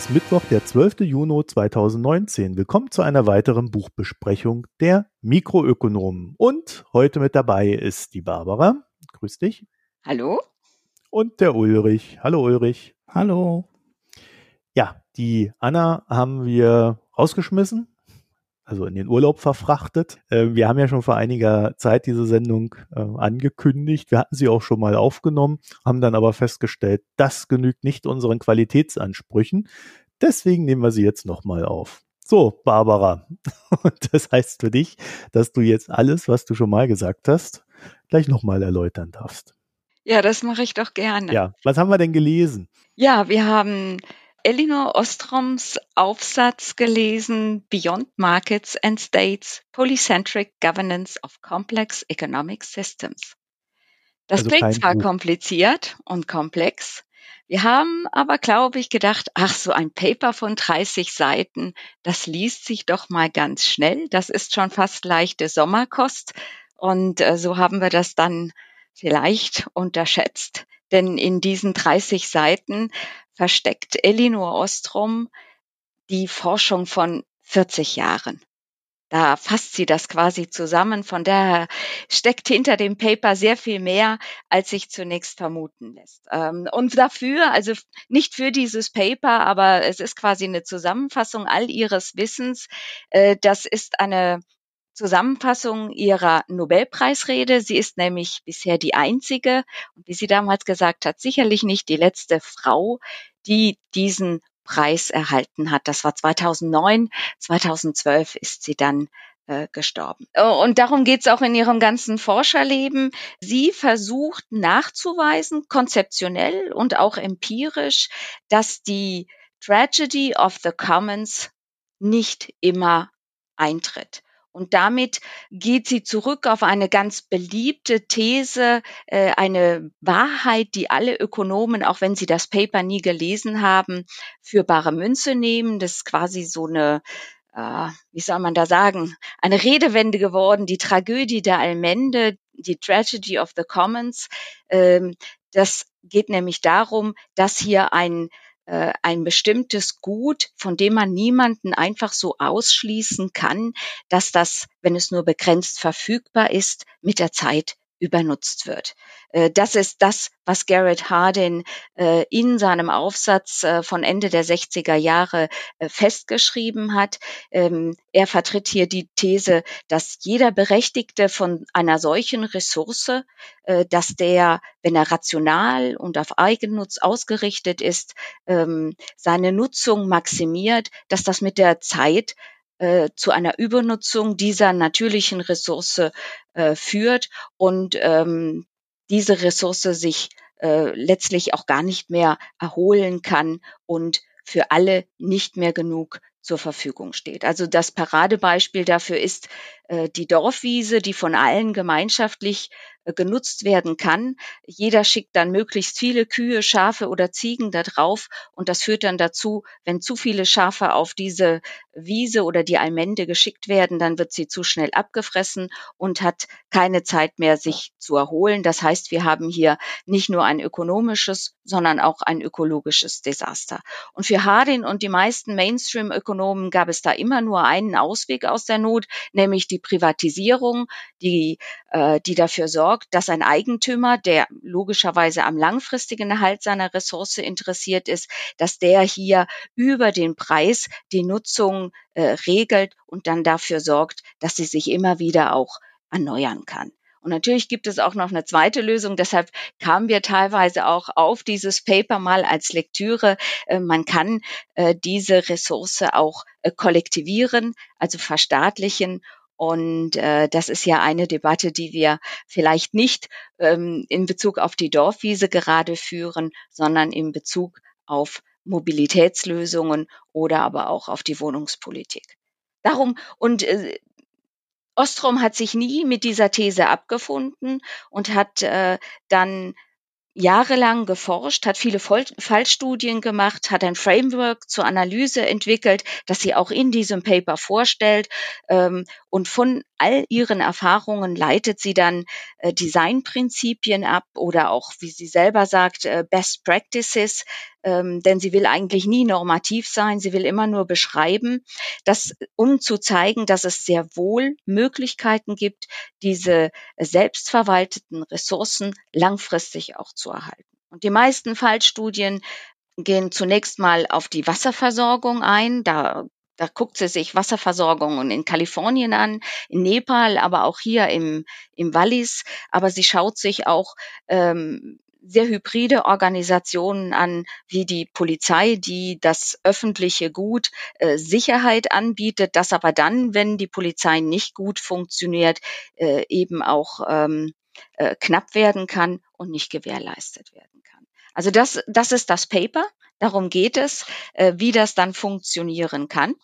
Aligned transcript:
Ist 0.00 0.08
Mittwoch, 0.08 0.40
der 0.50 0.64
12. 0.64 1.00
Juni 1.00 1.44
2019. 1.44 2.56
Willkommen 2.56 2.90
zu 2.90 3.02
einer 3.02 3.26
weiteren 3.26 3.70
Buchbesprechung 3.70 4.66
der 4.80 5.10
Mikroökonomen. 5.20 6.36
Und 6.38 6.86
heute 6.94 7.20
mit 7.20 7.34
dabei 7.34 7.68
ist 7.68 8.14
die 8.14 8.22
Barbara. 8.22 8.82
Grüß 9.12 9.36
dich. 9.36 9.66
Hallo. 10.02 10.40
Und 11.10 11.40
der 11.40 11.54
Ulrich. 11.54 12.18
Hallo 12.22 12.42
Ulrich. 12.42 12.96
Hallo. 13.08 13.68
Ja, 14.74 15.02
die 15.18 15.52
Anna 15.58 16.06
haben 16.08 16.46
wir 16.46 16.98
rausgeschmissen, 17.18 17.89
also 18.70 18.86
in 18.86 18.94
den 18.94 19.08
Urlaub 19.08 19.40
verfrachtet. 19.40 20.18
Äh, 20.30 20.54
wir 20.54 20.68
haben 20.68 20.78
ja 20.78 20.86
schon 20.86 21.02
vor 21.02 21.16
einiger 21.16 21.74
Zeit 21.76 22.06
diese 22.06 22.24
Sendung 22.24 22.76
äh, 22.94 23.00
angekündigt. 23.00 24.12
Wir 24.12 24.18
hatten 24.18 24.36
sie 24.36 24.48
auch 24.48 24.62
schon 24.62 24.78
mal 24.78 24.94
aufgenommen, 24.94 25.58
haben 25.84 26.00
dann 26.00 26.14
aber 26.14 26.32
festgestellt, 26.32 27.02
das 27.16 27.48
genügt 27.48 27.82
nicht 27.82 28.06
unseren 28.06 28.38
Qualitätsansprüchen. 28.38 29.68
Deswegen 30.20 30.64
nehmen 30.64 30.82
wir 30.82 30.92
sie 30.92 31.02
jetzt 31.02 31.26
nochmal 31.26 31.64
auf. 31.64 32.02
So, 32.24 32.60
Barbara. 32.64 33.26
Und 33.82 34.14
das 34.14 34.30
heißt 34.30 34.60
für 34.60 34.70
dich, 34.70 34.96
dass 35.32 35.52
du 35.52 35.62
jetzt 35.62 35.90
alles, 35.90 36.28
was 36.28 36.44
du 36.44 36.54
schon 36.54 36.70
mal 36.70 36.86
gesagt 36.86 37.26
hast, 37.26 37.64
gleich 38.08 38.28
nochmal 38.28 38.62
erläutern 38.62 39.10
darfst. 39.10 39.56
Ja, 40.04 40.22
das 40.22 40.44
mache 40.44 40.62
ich 40.62 40.74
doch 40.74 40.94
gerne. 40.94 41.32
Ja, 41.32 41.54
was 41.64 41.76
haben 41.76 41.90
wir 41.90 41.98
denn 41.98 42.12
gelesen? 42.12 42.68
Ja, 42.94 43.28
wir 43.28 43.46
haben 43.46 43.96
Elinor 44.44 44.94
Ostroms 44.94 45.78
Aufsatz 45.94 46.76
gelesen, 46.76 47.66
Beyond 47.68 48.08
Markets 48.16 48.76
and 48.76 49.00
States, 49.00 49.62
Polycentric 49.72 50.54
Governance 50.60 51.22
of 51.22 51.40
Complex 51.42 52.04
Economic 52.08 52.64
Systems. 52.64 53.36
Das 54.26 54.40
also 54.40 54.50
klingt 54.50 54.74
zwar 54.74 54.94
Buch. 54.94 55.02
kompliziert 55.02 55.96
und 56.04 56.28
komplex, 56.28 57.04
wir 57.50 57.64
haben 57.64 58.06
aber, 58.12 58.38
glaube 58.38 58.78
ich, 58.78 58.90
gedacht, 58.90 59.28
ach, 59.34 59.52
so 59.52 59.72
ein 59.72 59.90
Paper 59.90 60.32
von 60.32 60.54
30 60.54 61.12
Seiten, 61.12 61.74
das 62.04 62.28
liest 62.28 62.64
sich 62.64 62.86
doch 62.86 63.08
mal 63.08 63.28
ganz 63.28 63.66
schnell. 63.66 64.06
Das 64.08 64.30
ist 64.30 64.54
schon 64.54 64.70
fast 64.70 65.04
leichte 65.04 65.48
Sommerkost. 65.48 66.32
Und 66.76 67.20
äh, 67.20 67.36
so 67.36 67.56
haben 67.56 67.80
wir 67.80 67.88
das 67.88 68.14
dann 68.14 68.52
vielleicht 68.94 69.66
unterschätzt. 69.72 70.64
Denn 70.92 71.18
in 71.18 71.40
diesen 71.40 71.74
30 71.74 72.28
Seiten 72.28 72.92
versteckt 73.40 73.96
Elinor 74.04 74.52
Ostrom 74.52 75.30
die 76.10 76.28
Forschung 76.28 76.84
von 76.84 77.24
40 77.40 77.96
Jahren. 77.96 78.38
Da 79.08 79.36
fasst 79.36 79.72
sie 79.72 79.86
das 79.86 80.08
quasi 80.08 80.50
zusammen. 80.50 81.04
Von 81.04 81.24
daher 81.24 81.66
steckt 82.10 82.48
hinter 82.48 82.76
dem 82.76 82.98
Paper 82.98 83.34
sehr 83.36 83.56
viel 83.56 83.80
mehr, 83.80 84.18
als 84.50 84.68
sich 84.68 84.90
zunächst 84.90 85.38
vermuten 85.38 85.94
lässt. 85.94 86.26
Ähm, 86.30 86.68
und 86.70 86.98
dafür, 86.98 87.50
also 87.50 87.72
nicht 88.10 88.34
für 88.34 88.52
dieses 88.52 88.90
Paper, 88.90 89.40
aber 89.40 89.86
es 89.86 90.00
ist 90.00 90.16
quasi 90.16 90.44
eine 90.44 90.62
Zusammenfassung 90.62 91.46
all 91.46 91.70
ihres 91.70 92.16
Wissens. 92.16 92.68
Äh, 93.08 93.38
das 93.40 93.64
ist 93.64 94.00
eine 94.00 94.42
Zusammenfassung 95.00 95.92
ihrer 95.92 96.44
Nobelpreisrede. 96.48 97.62
Sie 97.62 97.78
ist 97.78 97.96
nämlich 97.96 98.42
bisher 98.44 98.76
die 98.76 98.92
einzige 98.92 99.64
und 99.96 100.06
wie 100.06 100.12
sie 100.12 100.26
damals 100.26 100.66
gesagt 100.66 101.06
hat, 101.06 101.18
sicherlich 101.18 101.62
nicht 101.62 101.88
die 101.88 101.96
letzte 101.96 102.38
Frau, 102.40 102.98
die 103.46 103.78
diesen 103.94 104.40
Preis 104.64 105.10
erhalten 105.10 105.70
hat. 105.70 105.88
Das 105.88 106.04
war 106.04 106.14
2009. 106.14 107.08
2012 107.38 108.36
ist 108.36 108.62
sie 108.62 108.74
dann 108.74 109.08
äh, 109.46 109.66
gestorben. 109.72 110.26
Oh, 110.36 110.62
und 110.62 110.78
darum 110.78 111.04
geht 111.04 111.20
es 111.20 111.26
auch 111.26 111.42
in 111.42 111.54
ihrem 111.54 111.80
ganzen 111.80 112.18
Forscherleben. 112.18 113.10
Sie 113.40 113.72
versucht 113.72 114.44
nachzuweisen, 114.50 115.66
konzeptionell 115.68 116.72
und 116.72 116.96
auch 116.96 117.16
empirisch, 117.16 118.08
dass 118.48 118.82
die 118.82 119.26
Tragedy 119.60 120.34
of 120.36 120.58
the 120.62 120.70
Commons 120.70 121.50
nicht 121.98 122.54
immer 122.60 123.10
eintritt. 123.56 124.22
Und 124.52 124.74
damit 124.74 125.20
geht 125.50 125.86
sie 125.86 126.02
zurück 126.02 126.46
auf 126.46 126.62
eine 126.62 126.88
ganz 126.88 127.22
beliebte 127.22 128.06
These, 128.06 128.82
äh, 129.06 129.32
eine 129.36 129.90
Wahrheit, 130.00 130.74
die 130.74 130.90
alle 130.90 131.16
Ökonomen, 131.16 131.84
auch 131.84 132.00
wenn 132.00 132.16
sie 132.16 132.26
das 132.26 132.48
Paper 132.48 132.82
nie 132.82 133.00
gelesen 133.00 133.62
haben, 133.62 134.06
für 134.42 134.64
bare 134.64 134.92
Münze 134.92 135.34
nehmen. 135.34 135.78
Das 135.78 135.92
ist 135.92 136.04
quasi 136.04 136.44
so 136.44 136.66
eine, 136.66 137.00
äh, 137.54 137.88
wie 138.12 138.20
soll 138.20 138.40
man 138.40 138.54
da 138.54 138.66
sagen, 138.66 139.14
eine 139.40 139.62
Redewende 139.62 140.18
geworden, 140.18 140.66
die 140.66 140.78
Tragödie 140.78 141.42
der 141.42 141.60
Allmende, 141.60 142.36
die 142.52 142.76
Tragedy 142.76 143.38
of 143.38 143.52
the 143.56 143.64
Commons. 143.66 144.28
Ähm, 144.68 145.14
das 145.52 145.86
geht 146.02 146.28
nämlich 146.28 146.60
darum, 146.60 147.14
dass 147.34 147.58
hier 147.58 147.92
ein 147.92 148.30
äh, 148.70 148.92
ein 149.02 149.24
bestimmtes 149.24 150.00
Gut, 150.00 150.50
von 150.56 150.76
dem 150.76 150.94
man 150.94 151.12
niemanden 151.12 151.74
einfach 151.74 152.12
so 152.12 152.36
ausschließen 152.38 153.32
kann, 153.32 153.72
dass 154.08 154.30
das, 154.30 154.66
wenn 154.80 154.94
es 154.94 155.10
nur 155.10 155.24
begrenzt 155.24 155.80
verfügbar 155.80 156.52
ist, 156.52 156.86
mit 157.02 157.18
der 157.18 157.32
Zeit 157.32 157.74
übernutzt 158.00 158.66
wird. 158.66 158.94
Äh, 159.28 159.50
das 159.50 159.76
ist 159.76 160.02
das, 160.02 160.30
was 160.44 160.66
Garrett 160.66 161.10
Hardin 161.10 161.62
äh, 161.94 162.24
in 162.30 162.58
seinem 162.58 162.90
Aufsatz 162.90 163.62
äh, 163.62 163.82
von 163.82 164.02
Ende 164.02 164.30
der 164.30 164.44
60er 164.44 164.96
Jahre 164.96 165.48
festgeschrieben 165.86 166.94
hat. 166.94 167.18
Ähm, 167.50 167.96
er 168.12 168.26
vertritt 168.26 168.68
hier 168.68 168.88
die 168.88 169.08
These, 169.14 169.62
dass 169.88 170.18
jeder 170.20 170.50
Berechtigte 170.50 171.28
von 171.28 171.64
einer 171.72 171.98
solchen 171.98 172.44
Ressource, 172.44 173.12
dass 173.88 174.08
der, 174.08 174.60
wenn 174.82 174.96
er 174.96 175.10
rational 175.10 175.94
und 175.96 176.18
auf 176.18 176.38
Eigennutz 176.38 176.98
ausgerichtet 176.98 177.80
ist, 177.80 178.14
ähm, 178.46 178.96
seine 179.16 179.52
Nutzung 179.52 180.08
maximiert, 180.08 180.90
dass 181.08 181.22
das 181.22 181.40
mit 181.40 181.58
der 181.58 181.80
Zeit 181.80 182.34
äh, 182.80 183.10
zu 183.14 183.30
einer 183.30 183.58
Übernutzung 183.58 184.36
dieser 184.38 184.72
natürlichen 184.72 185.40
Ressource 185.42 186.10
äh, 186.54 186.74
führt 186.74 187.28
und 187.58 187.94
ähm, 188.00 188.66
diese 189.10 189.42
Ressource 189.42 189.82
sich 189.82 190.30
äh, 190.62 190.94
letztlich 190.94 191.52
auch 191.52 191.66
gar 191.66 191.82
nicht 191.82 192.08
mehr 192.08 192.38
erholen 192.58 193.20
kann 193.20 193.60
und 193.84 194.22
für 194.44 194.70
alle 194.70 195.04
nicht 195.18 195.58
mehr 195.58 195.74
genug 195.74 196.20
zur 196.40 196.56
Verfügung 196.56 197.12
steht. 197.12 197.44
Also 197.44 197.66
das 197.66 197.90
Paradebeispiel 197.90 198.86
dafür 198.86 199.18
ist 199.20 199.48
die 199.90 200.26
Dorfwiese, 200.26 201.00
die 201.00 201.12
von 201.12 201.34
allen 201.34 201.72
gemeinschaftlich 201.72 202.70
äh, 203.04 203.14
genutzt 203.14 203.64
werden 203.64 203.96
kann. 203.96 204.36
Jeder 204.66 205.04
schickt 205.04 205.34
dann 205.34 205.50
möglichst 205.50 205.98
viele 205.98 206.26
Kühe, 206.26 206.62
Schafe 206.62 207.08
oder 207.08 207.32
Ziegen 207.32 207.70
da 207.70 207.82
drauf 207.82 208.28
und 208.52 208.68
das 208.68 208.82
führt 208.82 209.04
dann 209.04 209.16
dazu, 209.16 209.62
wenn 209.84 210.02
zu 210.02 210.16
viele 210.16 210.44
Schafe 210.44 210.92
auf 210.92 211.14
diese 211.14 211.62
Wiese 211.94 212.44
oder 212.44 212.62
die 212.62 212.78
Almende 212.78 213.26
geschickt 213.26 213.68
werden, 213.68 213.98
dann 213.98 214.18
wird 214.18 214.32
sie 214.32 214.46
zu 214.46 214.62
schnell 214.62 214.90
abgefressen 214.92 215.70
und 215.96 216.20
hat 216.22 216.46
keine 216.70 217.02
Zeit 217.02 217.38
mehr, 217.38 217.56
sich 217.56 217.92
zu 217.98 218.16
erholen. 218.16 218.62
Das 218.62 218.82
heißt, 218.82 219.10
wir 219.10 219.24
haben 219.24 219.48
hier 219.48 219.78
nicht 220.06 220.28
nur 220.28 220.44
ein 220.44 220.60
ökonomisches, 220.60 221.56
sondern 221.64 222.00
auch 222.00 222.20
ein 222.20 222.42
ökologisches 222.42 223.22
Desaster. 223.22 223.80
Und 224.12 224.26
für 224.26 224.44
Hardin 224.44 224.84
und 224.84 225.02
die 225.02 225.08
meisten 225.08 225.54
Mainstream-Ökonomen 225.54 226.70
gab 226.70 226.88
es 226.88 227.02
da 227.02 227.12
immer 227.12 227.40
nur 227.40 227.64
einen 227.64 227.96
Ausweg 227.96 228.44
aus 228.44 228.66
der 228.66 228.78
Not, 228.78 229.06
nämlich 229.32 229.66
die 229.66 229.79
Privatisierung, 229.80 230.86
die, 231.20 231.58
äh, 231.90 232.20
die 232.20 232.34
dafür 232.34 232.68
sorgt, 232.68 233.12
dass 233.14 233.28
ein 233.28 233.42
Eigentümer, 233.42 234.18
der 234.18 234.46
logischerweise 234.62 235.44
am 235.44 235.56
langfristigen 235.56 236.30
Erhalt 236.30 236.62
seiner 236.62 236.92
Ressource 236.94 237.38
interessiert 237.38 238.08
ist, 238.08 238.28
dass 238.56 238.78
der 238.78 239.00
hier 239.02 239.46
über 239.74 240.12
den 240.12 240.36
Preis 240.36 240.88
die 241.12 241.22
Nutzung 241.22 241.92
äh, 242.14 242.36
regelt 242.46 242.94
und 243.06 243.26
dann 243.26 243.42
dafür 243.42 243.80
sorgt, 243.80 244.22
dass 244.38 244.56
sie 244.56 244.64
sich 244.64 244.90
immer 244.90 245.18
wieder 245.18 245.54
auch 245.54 245.80
erneuern 246.10 246.64
kann. 246.64 246.92
Und 247.22 247.30
natürlich 247.30 247.68
gibt 247.68 247.86
es 247.86 247.98
auch 247.98 248.14
noch 248.14 248.30
eine 248.30 248.44
zweite 248.44 248.80
Lösung. 248.80 249.14
Deshalb 249.14 249.50
kamen 249.78 250.08
wir 250.08 250.22
teilweise 250.22 250.86
auch 250.86 251.10
auf 251.14 251.42
dieses 251.42 251.82
Paper 251.82 252.18
mal 252.18 252.44
als 252.44 252.72
Lektüre. 252.72 253.36
Äh, 253.66 253.80
man 253.80 254.04
kann 254.04 254.40
äh, 254.74 254.94
diese 254.94 255.48
Ressource 255.48 256.02
auch 256.12 256.44
äh, 256.62 256.70
kollektivieren, 256.70 257.74
also 257.98 258.18
verstaatlichen 258.18 259.22
und 259.60 260.16
äh, 260.16 260.48
das 260.48 260.70
ist 260.70 260.86
ja 260.86 261.02
eine 261.02 261.26
Debatte, 261.26 261.70
die 261.70 261.92
wir 261.92 262.18
vielleicht 262.46 262.94
nicht 262.94 263.28
ähm, 263.58 264.06
in 264.08 264.24
Bezug 264.24 264.56
auf 264.56 264.74
die 264.74 264.88
Dorfwiese 264.88 265.50
gerade 265.50 265.96
führen, 265.96 266.50
sondern 266.70 267.12
in 267.12 267.30
Bezug 267.30 267.82
auf 268.06 268.42
Mobilitätslösungen 268.64 270.06
oder 270.32 270.60
aber 270.60 270.88
auch 270.88 271.10
auf 271.10 271.22
die 271.22 271.38
Wohnungspolitik. 271.40 272.38
Darum 272.80 273.18
und 273.36 273.62
äh, 273.62 273.98
Ostrom 274.94 275.42
hat 275.42 275.54
sich 275.54 275.74
nie 275.74 276.06
mit 276.06 276.24
dieser 276.24 276.50
These 276.50 276.88
abgefunden 276.88 277.82
und 278.08 278.32
hat 278.32 278.62
äh, 278.62 278.96
dann 279.28 279.74
jahrelang 280.34 281.06
geforscht, 281.06 281.66
hat 281.66 281.76
viele 281.76 281.98
Fallstudien 281.98 283.20
gemacht, 283.20 283.70
hat 283.70 283.82
ein 283.82 283.96
Framework 283.96 284.70
zur 284.70 284.84
Analyse 284.84 285.46
entwickelt, 285.46 286.04
das 286.26 286.40
sie 286.40 286.54
auch 286.54 286.70
in 286.70 286.92
diesem 286.92 287.22
Paper 287.22 287.56
vorstellt. 287.56 288.28
Ähm, 288.68 289.04
und 289.28 289.48
von 289.48 289.82
all 289.98 290.24
ihren 290.28 290.60
Erfahrungen 290.60 291.36
leitet 291.36 291.80
sie 291.80 291.94
dann 291.94 292.24
äh, 292.58 292.72
Designprinzipien 292.72 294.04
ab 294.04 294.24
oder 294.34 294.70
auch, 294.70 294.92
wie 295.00 295.10
sie 295.10 295.26
selber 295.26 295.66
sagt, 295.66 296.04
äh, 296.04 296.24
Best 296.28 296.64
Practices, 296.64 297.44
ähm, 297.82 298.20
denn 298.20 298.40
sie 298.40 298.52
will 298.52 298.66
eigentlich 298.66 299.06
nie 299.06 299.24
normativ 299.24 299.88
sein, 299.88 300.20
sie 300.20 300.32
will 300.32 300.44
immer 300.44 300.66
nur 300.66 300.86
beschreiben, 300.86 301.64
dass, 302.04 302.34
um 302.56 302.80
zu 302.80 302.98
zeigen, 302.98 303.46
dass 303.46 303.64
es 303.64 303.84
sehr 303.84 304.06
wohl 304.14 304.56
Möglichkeiten 304.66 305.56
gibt, 305.56 305.86
diese 306.22 306.70
selbstverwalteten 306.98 308.22
Ressourcen 308.24 308.94
langfristig 309.12 309.96
auch 309.96 310.12
zu 310.12 310.30
erhalten. 310.30 310.64
Und 310.90 311.04
die 311.04 311.10
meisten 311.10 311.56
Fallstudien 311.56 312.40
gehen 312.96 313.30
zunächst 313.32 313.78
mal 313.78 314.06
auf 314.08 314.28
die 314.28 314.46
Wasserversorgung 314.46 315.42
ein. 315.42 315.84
Da 315.84 316.26
da 316.60 316.66
guckt 316.66 316.98
sie 316.98 317.08
sich 317.08 317.34
Wasserversorgungen 317.34 318.30
in 318.30 318.44
Kalifornien 318.44 319.14
an, 319.14 319.40
in 319.70 319.80
Nepal, 319.80 320.36
aber 320.36 320.64
auch 320.64 320.78
hier 320.78 321.08
im, 321.08 321.46
im 321.74 321.94
Wallis. 321.94 322.44
Aber 322.70 322.90
sie 322.90 323.02
schaut 323.02 323.38
sich 323.38 323.66
auch 323.66 323.94
ähm, 324.28 324.98
sehr 325.22 325.46
hybride 325.46 326.06
Organisationen 326.06 327.12
an, 327.12 327.44
wie 327.68 327.84
die 327.84 328.06
Polizei, 328.06 328.76
die 328.76 329.18
das 329.20 329.58
öffentliche 329.64 330.30
Gut 330.30 330.70
äh, 330.98 331.18
Sicherheit 331.18 331.92
anbietet, 331.92 332.56
das 332.56 332.72
aber 332.72 332.92
dann, 332.92 333.34
wenn 333.34 333.58
die 333.58 333.66
Polizei 333.66 334.20
nicht 334.20 334.54
gut 334.54 334.80
funktioniert, 334.80 335.60
äh, 335.96 336.24
eben 336.28 336.62
auch 336.62 337.00
ähm, 337.08 337.52
äh, 337.96 338.16
knapp 338.18 338.54
werden 338.54 338.86
kann 338.86 339.20
und 339.36 339.50
nicht 339.50 339.70
gewährleistet 339.70 340.52
werden 340.52 340.82
kann. 340.82 341.06
Also 341.34 341.50
das, 341.50 341.82
das 341.86 342.12
ist 342.12 342.30
das 342.30 342.46
Paper. 342.46 342.84
Darum 343.18 343.50
geht 343.50 343.76
es, 343.76 344.06
äh, 344.32 344.54
wie 344.56 344.72
das 344.72 344.94
dann 344.94 345.14
funktionieren 345.14 346.08
kann. 346.08 346.34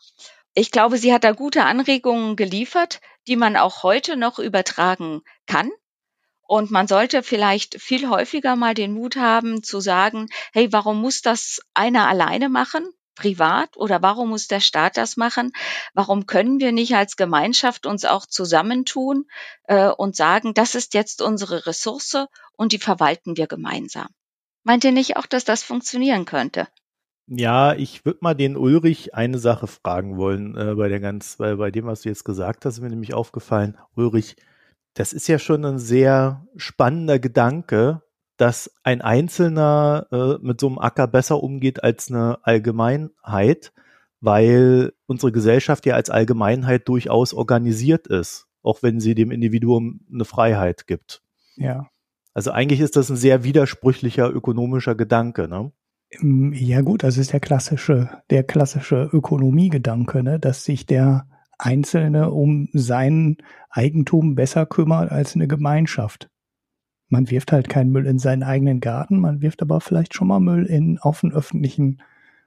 Ich 0.55 0.70
glaube, 0.70 0.99
sie 0.99 1.12
hat 1.12 1.25
da 1.25 1.32
gute 1.32 1.64
Anregungen 1.64 2.37
geliefert, 2.37 3.00
die 3.26 3.37
man 3.37 3.56
auch 3.56 3.82
heute 3.82 4.17
noch 4.17 4.38
übertragen 4.38 5.22
kann. 5.46 5.70
Und 6.46 6.70
man 6.70 6.87
sollte 6.87 7.22
vielleicht 7.22 7.81
viel 7.81 8.08
häufiger 8.08 8.56
mal 8.56 8.75
den 8.75 8.93
Mut 8.93 9.16
haben 9.16 9.62
zu 9.62 9.81
sagen, 9.81 10.28
hey, 10.52 10.72
warum 10.72 11.00
muss 11.00 11.22
das 11.22 11.60
einer 11.75 12.08
alleine 12.08 12.48
machen? 12.48 12.88
privat 13.16 13.76
oder 13.76 14.02
warum 14.02 14.28
muss 14.28 14.46
der 14.46 14.60
Staat 14.60 14.96
das 14.96 15.16
machen? 15.16 15.52
Warum 15.94 16.26
können 16.26 16.60
wir 16.60 16.70
nicht 16.70 16.94
als 16.94 17.16
Gemeinschaft 17.16 17.87
uns 17.87 18.04
auch 18.04 18.26
zusammentun 18.26 19.25
äh, 19.64 19.88
und 19.88 20.14
sagen, 20.14 20.54
das 20.54 20.76
ist 20.76 20.94
jetzt 20.94 21.22
unsere 21.22 21.66
Ressource 21.66 22.26
und 22.52 22.72
die 22.72 22.78
verwalten 22.78 23.37
wir 23.37 23.48
gemeinsam? 23.48 24.08
Meint 24.62 24.84
ihr 24.84 24.93
nicht 24.93 25.16
auch, 25.16 25.26
dass 25.26 25.44
das 25.44 25.62
funktionieren 25.62 26.26
könnte? 26.26 26.69
Ja, 27.28 27.75
ich 27.75 28.04
würde 28.04 28.20
mal 28.22 28.34
den 28.34 28.56
Ulrich 28.56 29.14
eine 29.14 29.38
Sache 29.38 29.66
fragen 29.66 30.16
wollen 30.16 30.56
äh, 30.56 30.75
bei 30.75 30.88
der 30.88 31.00
ganz, 31.00 31.37
bei, 31.37 31.56
bei 31.56 31.72
dem, 31.72 31.87
was 31.87 32.02
du 32.02 32.08
jetzt 32.08 32.25
gesagt 32.25 32.64
hast, 32.64 32.75
ist 32.75 32.81
mir 32.82 32.90
nämlich 32.90 33.14
aufgefallen, 33.14 33.76
Ulrich, 33.96 34.37
das 34.96 35.12
ist 35.12 35.28
ja 35.28 35.38
schon 35.38 35.64
ein 35.64 35.78
sehr 35.78 36.46
spannender 36.56 37.19
Gedanke, 37.19 38.02
dass 38.38 38.70
ein 38.82 39.02
Einzelner 39.02 40.06
äh, 40.10 40.44
mit 40.44 40.58
so 40.58 40.69
einem 40.69 40.78
Acker 40.78 41.06
besser 41.06 41.43
umgeht 41.43 41.84
als 41.84 42.10
eine 42.10 42.38
Allgemeinheit, 42.43 43.72
weil 44.20 44.94
unsere 45.06 45.32
Gesellschaft 45.32 45.84
ja 45.84 45.94
als 45.94 46.08
Allgemeinheit 46.08 46.88
durchaus 46.88 47.34
organisiert 47.34 48.06
ist, 48.06 48.46
auch 48.62 48.82
wenn 48.82 48.98
sie 48.98 49.14
dem 49.14 49.31
Individuum 49.31 50.00
eine 50.12 50.25
Freiheit 50.25 50.87
gibt. 50.87 51.22
Ja. 51.56 51.88
Also 52.32 52.50
eigentlich 52.50 52.81
ist 52.81 52.96
das 52.96 53.10
ein 53.10 53.16
sehr 53.16 53.44
widersprüchlicher 53.44 54.31
ökonomischer 54.31 54.94
Gedanke, 54.94 55.46
ne? 55.46 55.72
Ja 56.22 56.82
gut, 56.82 57.02
das 57.02 57.19
ist 57.19 57.32
der 57.32 57.40
klassische, 57.40 58.22
der 58.31 58.44
klassische 58.44 59.10
Ökonomiegedanke, 59.12 60.22
ne? 60.22 60.38
dass 60.38 60.64
sich 60.64 60.87
der 60.87 61.26
Einzelne 61.58 62.31
um 62.31 62.69
sein 62.73 63.37
Eigentum 63.70 64.35
besser 64.35 64.67
kümmert 64.67 65.11
als 65.11 65.35
eine 65.35 65.49
Gemeinschaft. 65.49 66.29
Man 67.08 67.31
wirft 67.31 67.53
halt 67.53 67.69
keinen 67.69 67.93
Müll 67.93 68.06
in 68.06 68.19
seinen 68.19 68.43
eigenen 68.43 68.81
Garten, 68.81 69.20
man 69.20 69.41
wirft 69.41 69.62
aber 69.62 69.81
vielleicht 69.81 70.14
schon 70.14 70.29
mal 70.29 70.41
Müll 70.41 70.67
in 70.67 70.99
auf 70.99 71.23
einen 71.23 71.32
öffentlichen 71.32 72.03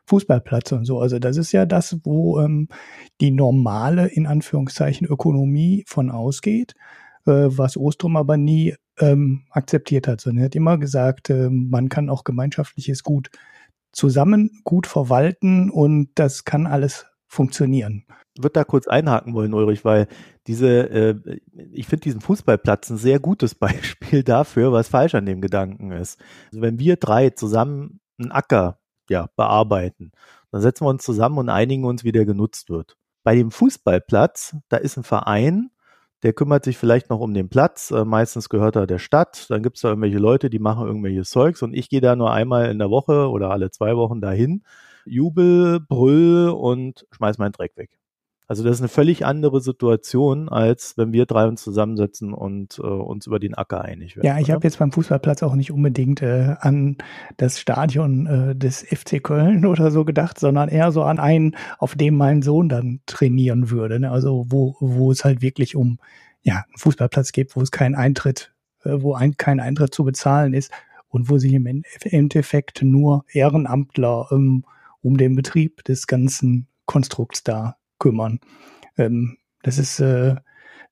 Fußballplatz 0.06 0.72
und 0.72 0.86
so. 0.86 1.00
Also 1.00 1.20
das 1.20 1.38
ist 1.38 1.52
ja 1.52 1.66
das, 1.66 2.00
wo 2.04 2.40
ähm, 2.40 2.68
die 3.22 3.32
normale, 3.32 4.08
in 4.08 4.26
Anführungszeichen, 4.26 5.08
Ökonomie 5.08 5.86
von 5.88 6.10
ausgeht, 6.10 6.74
äh, 7.26 7.32
was 7.32 7.78
Ostrom 7.78 8.18
aber 8.18 8.36
nie 8.36 8.76
ähm, 9.00 9.44
akzeptiert 9.52 10.08
hat, 10.08 10.20
sondern 10.20 10.44
er 10.44 10.46
hat 10.46 10.56
immer 10.56 10.78
gesagt, 10.78 11.30
äh, 11.30 11.50
man 11.50 11.90
kann 11.90 12.10
auch 12.10 12.24
gemeinschaftliches 12.24 13.04
Gut 13.04 13.30
zusammen 13.92 14.62
gut 14.64 14.88
verwalten 14.88 15.70
und 15.70 16.10
das 16.16 16.44
kann 16.44 16.68
alles 16.68 17.06
funktionieren. 17.28 18.06
Würde 18.42 18.54
da 18.54 18.64
kurz 18.64 18.88
einhaken 18.88 19.34
wollen, 19.34 19.54
Ulrich, 19.54 19.84
weil 19.84 20.08
diese, 20.48 20.90
äh, 20.90 21.40
ich 21.72 21.88
finde 21.88 22.04
diesen 22.04 22.22
Fußballplatz 22.22 22.90
ein 22.90 22.98
sehr 22.98 23.20
gutes 23.20 23.56
Beispiel 23.56 24.24
dafür, 24.24 24.72
was 24.72 24.88
falsch 24.88 25.16
an 25.16 25.26
dem 25.26 25.42
Gedanken 25.42 25.92
ist. 25.92 26.20
Also 26.52 26.62
wenn 26.62 26.80
wir 26.80 26.96
drei 26.96 27.32
zusammen 27.32 28.00
einen 28.18 28.32
Acker 28.32 28.80
ja, 29.10 29.30
bearbeiten, 29.36 30.12
dann 30.52 30.62
setzen 30.62 30.86
wir 30.86 30.90
uns 30.90 31.04
zusammen 31.04 31.38
und 31.38 31.50
einigen 31.50 31.86
uns, 31.86 32.04
wie 32.04 32.12
der 32.12 32.26
genutzt 32.26 32.70
wird. 32.70 32.98
Bei 33.24 33.36
dem 33.36 33.52
Fußballplatz, 33.52 34.56
da 34.70 34.78
ist 34.78 34.98
ein 34.98 35.04
Verein, 35.04 35.72
der 36.24 36.34
kümmert 36.34 36.66
sich 36.66 36.78
vielleicht 36.78 37.10
noch 37.10 37.20
um 37.20 37.34
den 37.34 37.50
Platz. 37.50 37.92
Äh, 37.92 38.06
meistens 38.06 38.50
gehört 38.50 38.76
er 38.76 38.88
der 38.88 39.00
Stadt. 39.00 39.50
Dann 39.50 39.64
gibt 39.64 39.78
es 39.78 39.82
da 39.82 39.90
irgendwelche 39.90 40.18
Leute, 40.18 40.50
die 40.50 40.60
machen 40.60 40.86
irgendwelches 40.88 41.30
Zeugs 41.30 41.62
und 41.62 41.74
ich 41.74 41.90
gehe 41.90 42.02
da 42.02 42.16
nur 42.16 42.32
einmal 42.32 42.70
in 42.70 42.80
der 42.80 42.90
Woche 42.90 43.30
oder 43.30 43.52
alle 43.52 43.72
zwei 43.72 43.96
Wochen 43.96 44.22
dahin, 44.22 44.64
jubel, 45.06 45.80
brüll 45.80 46.50
und 46.50 47.06
schmeiß 47.12 47.38
meinen 47.38 47.54
Dreck 47.54 47.78
weg. 47.78 47.99
Also 48.50 48.64
das 48.64 48.78
ist 48.78 48.82
eine 48.82 48.90
völlig 48.90 49.28
andere 49.28 49.62
Situation, 49.62 50.50
als 50.50 50.98
wenn 50.98 51.14
wir 51.14 51.28
drei 51.28 51.48
uns 51.48 51.62
zusammensetzen 51.62 52.34
und 52.34 52.80
äh, 52.80 52.82
uns 52.82 53.28
über 53.28 53.38
den 53.38 53.54
Acker 53.54 53.84
einig 53.84 54.16
werden. 54.16 54.26
Ja, 54.26 54.40
ich 54.40 54.50
habe 54.50 54.64
jetzt 54.64 54.80
beim 54.80 54.92
Fußballplatz 54.92 55.44
auch 55.44 55.54
nicht 55.54 55.72
unbedingt 55.72 56.24
äh, 56.24 56.56
an 56.60 56.98
das 57.38 57.60
Stadion 57.60 58.26
äh, 58.26 58.56
des 58.56 58.82
FC 58.82 59.22
Köln 59.22 59.68
oder 59.68 59.92
so 59.92 60.04
gedacht, 60.04 60.40
sondern 60.40 60.68
eher 60.68 60.92
so 60.92 61.04
an 61.04 61.20
einen, 61.20 61.56
auf 61.78 61.94
dem 61.94 62.18
mein 62.18 62.42
Sohn 62.42 62.70
dann 62.70 63.02
trainieren 63.06 63.70
würde. 63.70 64.00
Ne? 64.00 64.10
Also 64.10 64.48
wo, 64.50 64.76
wo 64.80 65.12
es 65.12 65.24
halt 65.24 65.44
wirklich 65.44 65.76
um 65.76 66.00
ja, 66.42 66.64
einen 66.68 66.78
Fußballplatz 66.78 67.32
geht, 67.32 67.56
wo 67.56 67.62
es 67.62 67.70
keinen 67.70 67.94
Eintritt, 67.94 68.52
äh, 68.84 68.96
wo 69.00 69.14
ein, 69.14 69.38
kein 69.38 69.60
Eintritt 69.60 69.94
zu 69.94 70.04
bezahlen 70.04 70.56
ist 70.56 70.72
und 71.10 71.30
wo 71.30 71.38
sich 71.38 71.54
im 71.54 71.84
Endeffekt 72.02 72.82
nur 72.82 73.26
Ehrenamtler 73.32 74.26
ähm, 74.32 74.66
um 75.02 75.18
den 75.18 75.36
Betrieb 75.36 75.84
des 75.84 76.08
ganzen 76.08 76.66
Konstrukts 76.88 77.44
da 77.44 77.76
kümmern. 78.00 78.40
Ähm, 78.98 79.38
das 79.64 79.78
ist, 79.78 80.00
äh, 80.00 80.36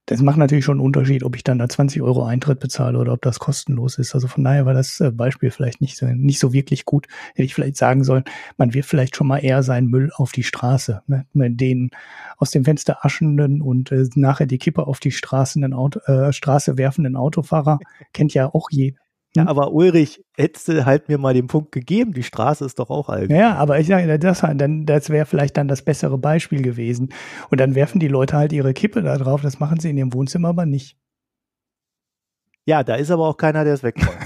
das 0.07 0.21
macht 0.21 0.37
natürlich 0.37 0.63
schon 0.63 0.77
einen 0.77 0.85
Unterschied, 0.85 1.23
ob 1.23 1.35
ich 1.35 1.43
dann 1.43 1.59
da 1.59 1.67
20 1.67 2.01
Euro 2.01 2.23
Eintritt 2.23 2.61
bezahle 2.61 2.97
oder 2.97 3.11
ob 3.11 3.21
das 3.21 3.39
kostenlos 3.39 3.97
ist. 3.97 4.15
Also 4.15 4.29
von 4.29 4.41
daher 4.43 4.65
war 4.65 4.73
das 4.73 5.01
äh, 5.01 5.11
Beispiel 5.11 5.51
vielleicht 5.51 5.81
nicht, 5.81 6.01
nicht 6.01 6.39
so 6.39 6.53
wirklich 6.53 6.85
gut. 6.85 7.07
Hätte 7.35 7.43
ich 7.43 7.53
vielleicht 7.53 7.75
sagen 7.75 8.05
sollen, 8.05 8.23
man 8.55 8.73
wirft 8.73 8.89
vielleicht 8.89 9.17
schon 9.17 9.27
mal 9.27 9.39
eher 9.39 9.63
seinen 9.63 9.89
Müll 9.89 10.11
auf 10.15 10.31
die 10.31 10.43
Straße. 10.43 11.01
Ne? 11.07 11.25
Den 11.33 11.91
aus 12.37 12.51
dem 12.51 12.63
Fenster 12.63 13.05
aschenden 13.05 13.61
und 13.61 13.91
äh, 13.91 14.05
nachher 14.15 14.45
die 14.45 14.59
Kippe 14.59 14.87
auf 14.87 15.01
die 15.01 15.11
Straßen, 15.11 15.73
Auto, 15.73 15.99
äh, 16.05 16.31
Straße 16.31 16.77
werfenden 16.77 17.17
Autofahrer 17.17 17.79
kennt 18.13 18.33
ja 18.33 18.47
auch 18.47 18.69
jeder. 18.71 18.97
Ja, 19.38 19.44
hm? 19.44 19.48
aber 19.48 19.72
Ulrich, 19.72 20.24
hättest 20.36 20.67
du 20.67 20.86
halt 20.86 21.10
mir 21.10 21.17
mal 21.17 21.34
den 21.34 21.48
Punkt 21.48 21.72
gegeben, 21.72 22.13
die 22.13 22.24
Straße 22.24 22.65
ist 22.65 22.79
doch 22.79 22.89
auch 22.89 23.10
alt. 23.10 23.29
Ja, 23.29 23.56
aber 23.56 23.79
ich 23.79 23.88
sage, 23.88 24.17
das, 24.20 24.41
das 24.41 25.10
wäre 25.10 25.25
vielleicht 25.25 25.58
dann 25.58 25.67
das 25.67 25.84
bessere 25.84 26.17
Beispiel 26.17 26.62
gewesen. 26.62 27.10
Und 27.50 27.60
dann 27.60 27.75
werfen 27.75 28.00
die 28.00 28.08
Leute 28.08 28.36
halt 28.36 28.51
ihre 28.51 28.74
Kippe 28.74 29.01
da 29.01 29.17
drauf, 29.17 29.41
das 29.41 29.60
machen 29.60 29.79
sie 29.79 29.91
in 29.91 29.98
ihrem 29.98 30.13
Wohnzimmer 30.13 30.50
aber 30.50 30.65
nicht. 30.65 30.98
Ja, 32.65 32.84
da 32.84 32.96
ist 32.96 33.12
aber 33.12 33.27
auch 33.27 33.38
keiner, 33.38 33.63
der 33.63 33.75
es 33.75 33.84
wegräumt. 33.84 34.17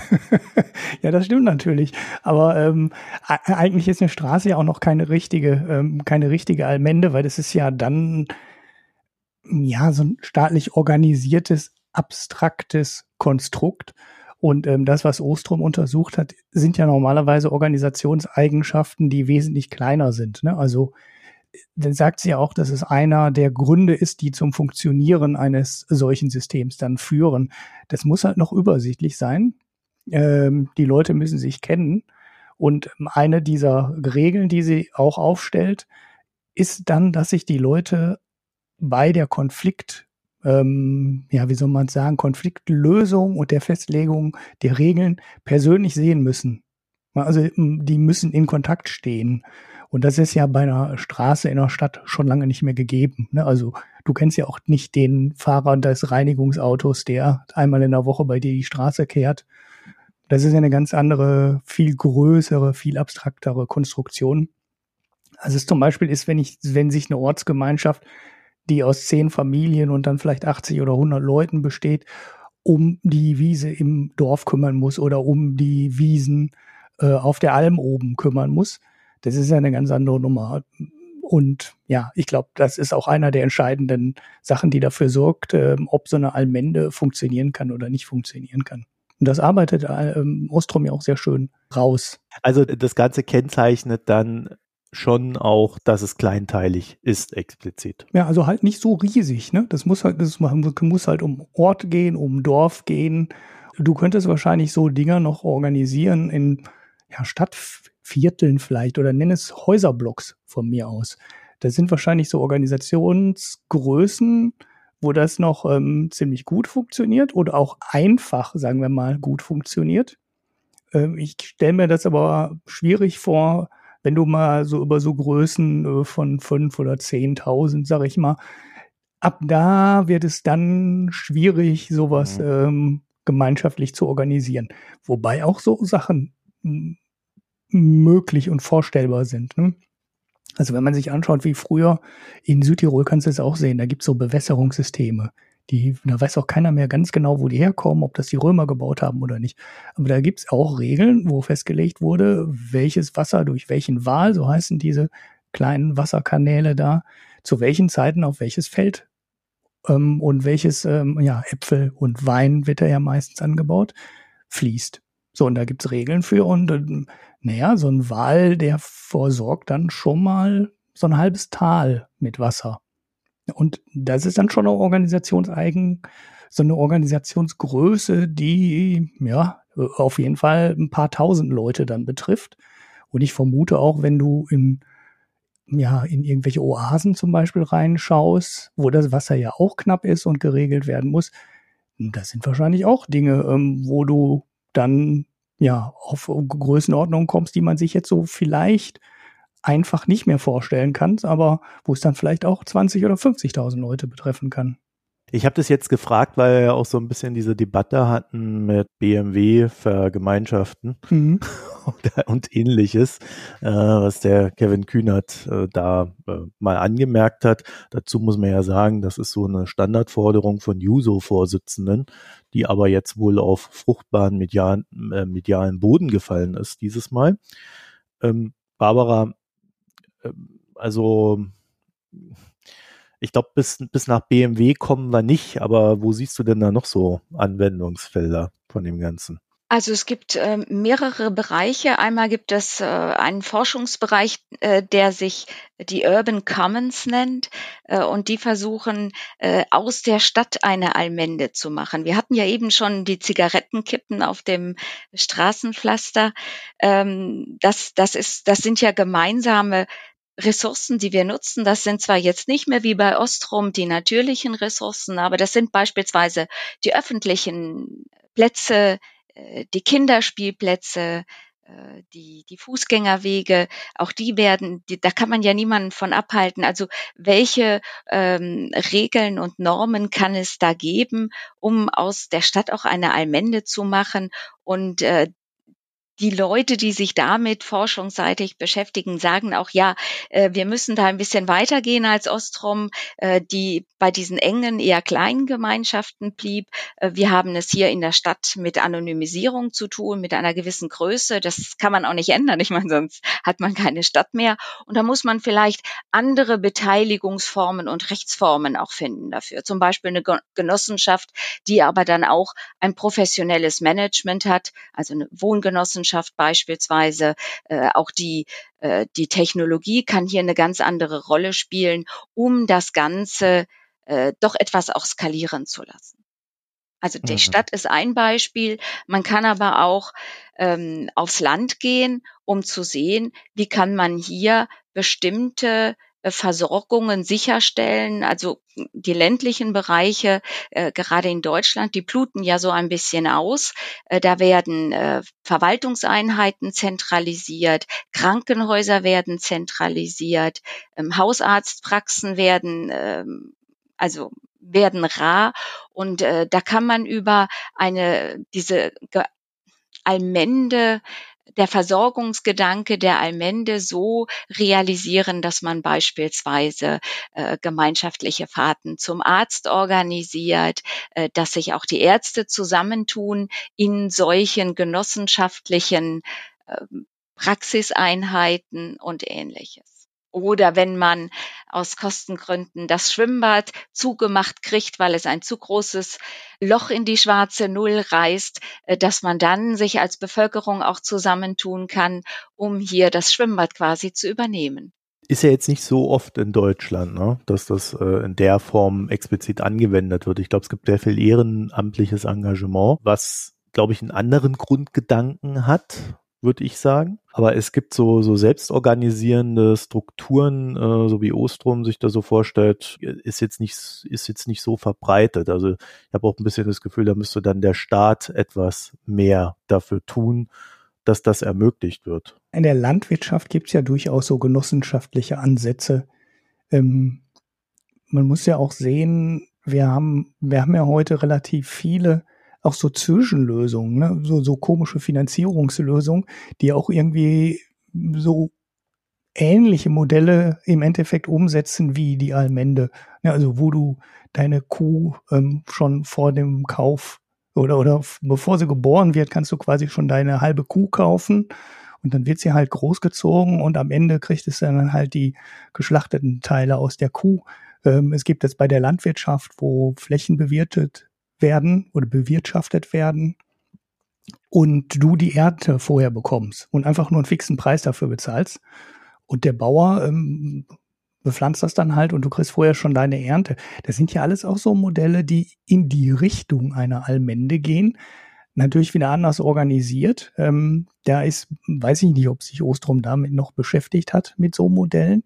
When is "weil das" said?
7.13-7.37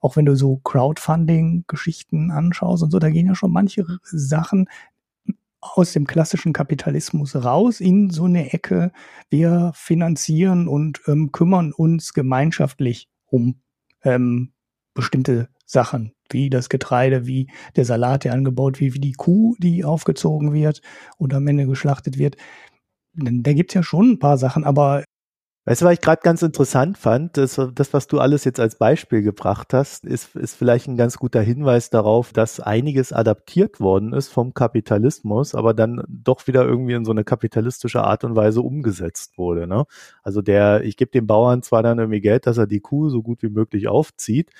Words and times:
Auch 0.00 0.16
wenn 0.16 0.26
du 0.26 0.34
so 0.34 0.56
Crowdfunding-Geschichten 0.64 2.30
anschaust 2.30 2.82
und 2.82 2.90
so, 2.90 2.98
da 2.98 3.10
gehen 3.10 3.26
ja 3.26 3.34
schon 3.34 3.52
manche 3.52 3.86
Sachen 4.02 4.68
aus 5.72 5.92
dem 5.92 6.06
klassischen 6.06 6.52
Kapitalismus 6.52 7.34
raus 7.34 7.80
in 7.80 8.10
so 8.10 8.24
eine 8.24 8.52
Ecke. 8.52 8.92
Wir 9.30 9.72
finanzieren 9.74 10.68
und 10.68 11.00
ähm, 11.06 11.32
kümmern 11.32 11.72
uns 11.72 12.12
gemeinschaftlich 12.12 13.08
um 13.26 13.60
ähm, 14.02 14.52
bestimmte 14.92 15.48
Sachen, 15.64 16.12
wie 16.30 16.50
das 16.50 16.68
Getreide, 16.68 17.26
wie 17.26 17.48
der 17.76 17.84
Salat, 17.84 18.24
der 18.24 18.34
angebaut 18.34 18.80
wird, 18.80 18.94
wie 18.94 19.00
die 19.00 19.12
Kuh, 19.12 19.56
die 19.58 19.84
aufgezogen 19.84 20.52
wird 20.52 20.82
und 21.16 21.32
am 21.32 21.46
Ende 21.46 21.66
geschlachtet 21.66 22.18
wird. 22.18 22.36
Da 23.14 23.52
gibt's 23.52 23.74
ja 23.74 23.82
schon 23.82 24.12
ein 24.12 24.18
paar 24.18 24.38
Sachen, 24.38 24.64
aber 24.64 25.04
Weißt 25.66 25.80
du, 25.80 25.86
was 25.86 25.94
ich 25.94 26.02
gerade 26.02 26.20
ganz 26.22 26.42
interessant 26.42 26.98
fand, 26.98 27.38
das, 27.38 27.58
das, 27.74 27.94
was 27.94 28.06
du 28.06 28.20
alles 28.20 28.44
jetzt 28.44 28.60
als 28.60 28.76
Beispiel 28.76 29.22
gebracht 29.22 29.72
hast, 29.72 30.04
ist, 30.04 30.36
ist 30.36 30.56
vielleicht 30.56 30.88
ein 30.88 30.98
ganz 30.98 31.16
guter 31.16 31.40
Hinweis 31.40 31.88
darauf, 31.88 32.34
dass 32.34 32.60
einiges 32.60 33.14
adaptiert 33.14 33.80
worden 33.80 34.12
ist 34.12 34.28
vom 34.28 34.52
Kapitalismus, 34.52 35.54
aber 35.54 35.72
dann 35.72 36.02
doch 36.06 36.46
wieder 36.46 36.66
irgendwie 36.66 36.92
in 36.92 37.06
so 37.06 37.12
eine 37.12 37.24
kapitalistische 37.24 38.04
Art 38.04 38.24
und 38.24 38.36
Weise 38.36 38.60
umgesetzt 38.60 39.38
wurde. 39.38 39.66
Ne? 39.66 39.86
Also 40.22 40.42
der, 40.42 40.84
ich 40.84 40.98
gebe 40.98 41.10
dem 41.12 41.26
Bauern 41.26 41.62
zwar 41.62 41.82
dann 41.82 41.98
irgendwie 41.98 42.20
Geld, 42.20 42.46
dass 42.46 42.58
er 42.58 42.66
die 42.66 42.80
Kuh 42.80 43.08
so 43.08 43.22
gut 43.22 43.42
wie 43.42 43.48
möglich 43.48 43.88
aufzieht, 43.88 44.50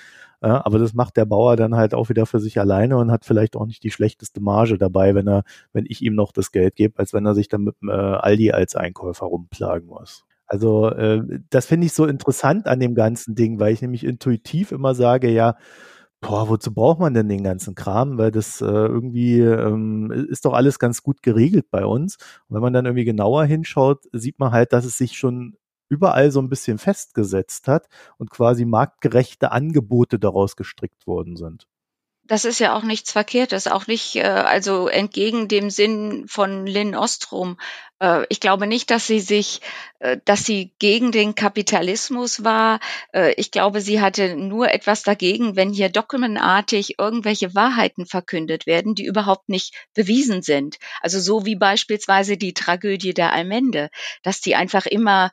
äh, 0.41 0.47
aber 0.47 0.79
das 0.79 0.95
macht 0.95 1.17
der 1.17 1.25
Bauer 1.25 1.55
dann 1.55 1.75
halt 1.75 1.93
auch 1.93 2.09
wieder 2.09 2.25
für 2.25 2.39
sich 2.39 2.59
alleine 2.59 2.97
und 2.97 3.11
hat 3.11 3.25
vielleicht 3.25 3.55
auch 3.55 3.67
nicht 3.67 3.83
die 3.83 3.91
schlechteste 3.91 4.41
Marge 4.41 4.79
dabei, 4.79 5.13
wenn 5.13 5.27
er, 5.27 5.43
wenn 5.71 5.85
ich 5.87 6.01
ihm 6.01 6.15
noch 6.15 6.31
das 6.31 6.51
Geld 6.51 6.75
gebe, 6.75 6.97
als 6.97 7.13
wenn 7.13 7.27
er 7.27 7.35
sich 7.35 7.47
dann 7.47 7.63
mit 7.63 7.75
äh, 7.83 7.91
Aldi 7.91 8.53
als 8.53 8.75
Einkäufer 8.75 9.27
rumplagen 9.27 9.87
muss. 9.87 10.25
Also 10.47 10.89
äh, 10.89 11.21
das 11.49 11.65
finde 11.65 11.87
ich 11.87 11.93
so 11.93 12.05
interessant 12.05 12.67
an 12.67 12.79
dem 12.79 12.95
ganzen 12.95 13.35
Ding, 13.35 13.59
weil 13.59 13.73
ich 13.73 13.81
nämlich 13.81 14.03
intuitiv 14.03 14.71
immer 14.71 14.93
sage, 14.95 15.29
ja, 15.31 15.55
boah, 16.21 16.49
wozu 16.49 16.73
braucht 16.73 16.99
man 16.99 17.13
denn 17.13 17.29
den 17.29 17.43
ganzen 17.43 17.75
Kram? 17.75 18.17
Weil 18.17 18.31
das 18.31 18.61
äh, 18.61 18.65
irgendwie 18.65 19.39
ähm, 19.39 20.11
ist 20.29 20.45
doch 20.45 20.53
alles 20.53 20.79
ganz 20.79 21.03
gut 21.03 21.21
geregelt 21.23 21.67
bei 21.71 21.85
uns. 21.85 22.17
Und 22.47 22.55
wenn 22.55 22.61
man 22.61 22.73
dann 22.73 22.85
irgendwie 22.85 23.05
genauer 23.05 23.45
hinschaut, 23.45 24.05
sieht 24.13 24.39
man 24.39 24.51
halt, 24.51 24.73
dass 24.73 24.85
es 24.85 24.97
sich 24.97 25.17
schon 25.17 25.57
überall 25.89 26.31
so 26.31 26.41
ein 26.41 26.49
bisschen 26.49 26.77
festgesetzt 26.79 27.67
hat 27.67 27.87
und 28.17 28.29
quasi 28.31 28.65
marktgerechte 28.65 29.51
Angebote 29.51 30.19
daraus 30.19 30.55
gestrickt 30.55 31.07
worden 31.07 31.35
sind 31.37 31.67
das 32.27 32.45
ist 32.45 32.59
ja 32.59 32.75
auch 32.75 32.83
nichts 32.83 33.11
Verkehrtes, 33.11 33.67
auch 33.67 33.87
nicht, 33.87 34.15
äh, 34.15 34.23
also 34.23 34.87
entgegen 34.87 35.47
dem 35.47 35.69
Sinn 35.69 36.25
von 36.27 36.65
Lynn 36.65 36.95
Ostrom. 36.95 37.57
Äh, 37.99 38.25
ich 38.29 38.39
glaube 38.39 38.67
nicht, 38.67 38.89
dass 38.89 39.05
sie 39.07 39.19
sich, 39.19 39.61
äh, 39.99 40.17
dass 40.25 40.43
sie 40.45 40.73
gegen 40.79 41.11
den 41.11 41.35
Kapitalismus 41.35 42.43
war. 42.43 42.79
Äh, 43.13 43.33
ich 43.37 43.51
glaube, 43.51 43.79
sie 43.81 44.01
hatte 44.01 44.35
nur 44.35 44.71
etwas 44.71 45.03
dagegen, 45.03 45.55
wenn 45.55 45.71
hier 45.71 45.89
dokumentartig 45.89 46.97
irgendwelche 46.99 47.53
Wahrheiten 47.53 48.05
verkündet 48.05 48.65
werden, 48.65 48.95
die 48.95 49.05
überhaupt 49.05 49.47
nicht 49.49 49.75
bewiesen 49.93 50.41
sind. 50.41 50.77
Also 51.01 51.19
so 51.19 51.45
wie 51.45 51.55
beispielsweise 51.55 52.37
die 52.37 52.53
Tragödie 52.53 53.13
der 53.13 53.33
Allmende, 53.33 53.89
dass 54.23 54.41
die 54.41 54.55
einfach 54.55 54.85
immer 54.87 55.31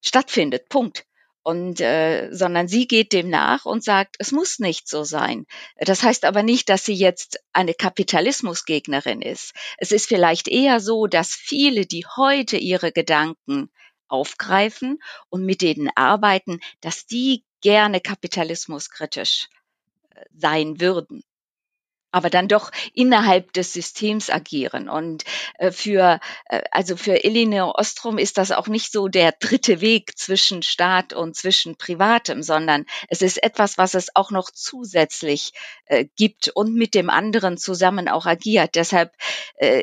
stattfindet. 0.00 0.68
Punkt 0.68 1.04
und 1.42 1.80
äh, 1.80 2.30
sondern 2.32 2.68
sie 2.68 2.86
geht 2.86 3.12
dem 3.12 3.28
nach 3.28 3.64
und 3.64 3.82
sagt, 3.82 4.16
es 4.18 4.32
muss 4.32 4.58
nicht 4.58 4.88
so 4.88 5.04
sein. 5.04 5.46
Das 5.76 6.02
heißt 6.02 6.24
aber 6.24 6.42
nicht, 6.42 6.68
dass 6.68 6.84
sie 6.84 6.94
jetzt 6.94 7.40
eine 7.52 7.74
Kapitalismusgegnerin 7.74 9.22
ist. 9.22 9.52
Es 9.78 9.92
ist 9.92 10.06
vielleicht 10.06 10.48
eher 10.48 10.80
so, 10.80 11.06
dass 11.06 11.34
viele, 11.34 11.86
die 11.86 12.06
heute 12.16 12.56
ihre 12.56 12.92
Gedanken 12.92 13.70
aufgreifen 14.08 14.98
und 15.30 15.44
mit 15.44 15.62
denen 15.62 15.90
arbeiten, 15.94 16.60
dass 16.80 17.06
die 17.06 17.44
gerne 17.60 18.00
kapitalismuskritisch 18.00 19.48
äh, 20.10 20.24
sein 20.32 20.80
würden 20.80 21.24
aber 22.12 22.30
dann 22.30 22.46
doch 22.46 22.70
innerhalb 22.94 23.52
des 23.52 23.72
Systems 23.72 24.30
agieren. 24.30 24.88
Und 24.88 25.24
äh, 25.58 25.72
für, 25.72 26.20
äh, 26.46 26.62
also 26.70 26.96
für 26.96 27.24
Elinor 27.24 27.78
Ostrom 27.78 28.18
ist 28.18 28.38
das 28.38 28.52
auch 28.52 28.68
nicht 28.68 28.92
so 28.92 29.08
der 29.08 29.32
dritte 29.32 29.80
Weg 29.80 30.16
zwischen 30.16 30.62
Staat 30.62 31.12
und 31.12 31.34
zwischen 31.34 31.76
Privatem, 31.76 32.42
sondern 32.42 32.84
es 33.08 33.22
ist 33.22 33.42
etwas, 33.42 33.78
was 33.78 33.94
es 33.94 34.14
auch 34.14 34.30
noch 34.30 34.50
zusätzlich 34.50 35.52
äh, 35.86 36.06
gibt 36.16 36.48
und 36.48 36.74
mit 36.74 36.94
dem 36.94 37.10
anderen 37.10 37.56
zusammen 37.56 38.08
auch 38.08 38.26
agiert. 38.26 38.74
Deshalb 38.74 39.12
äh, 39.56 39.82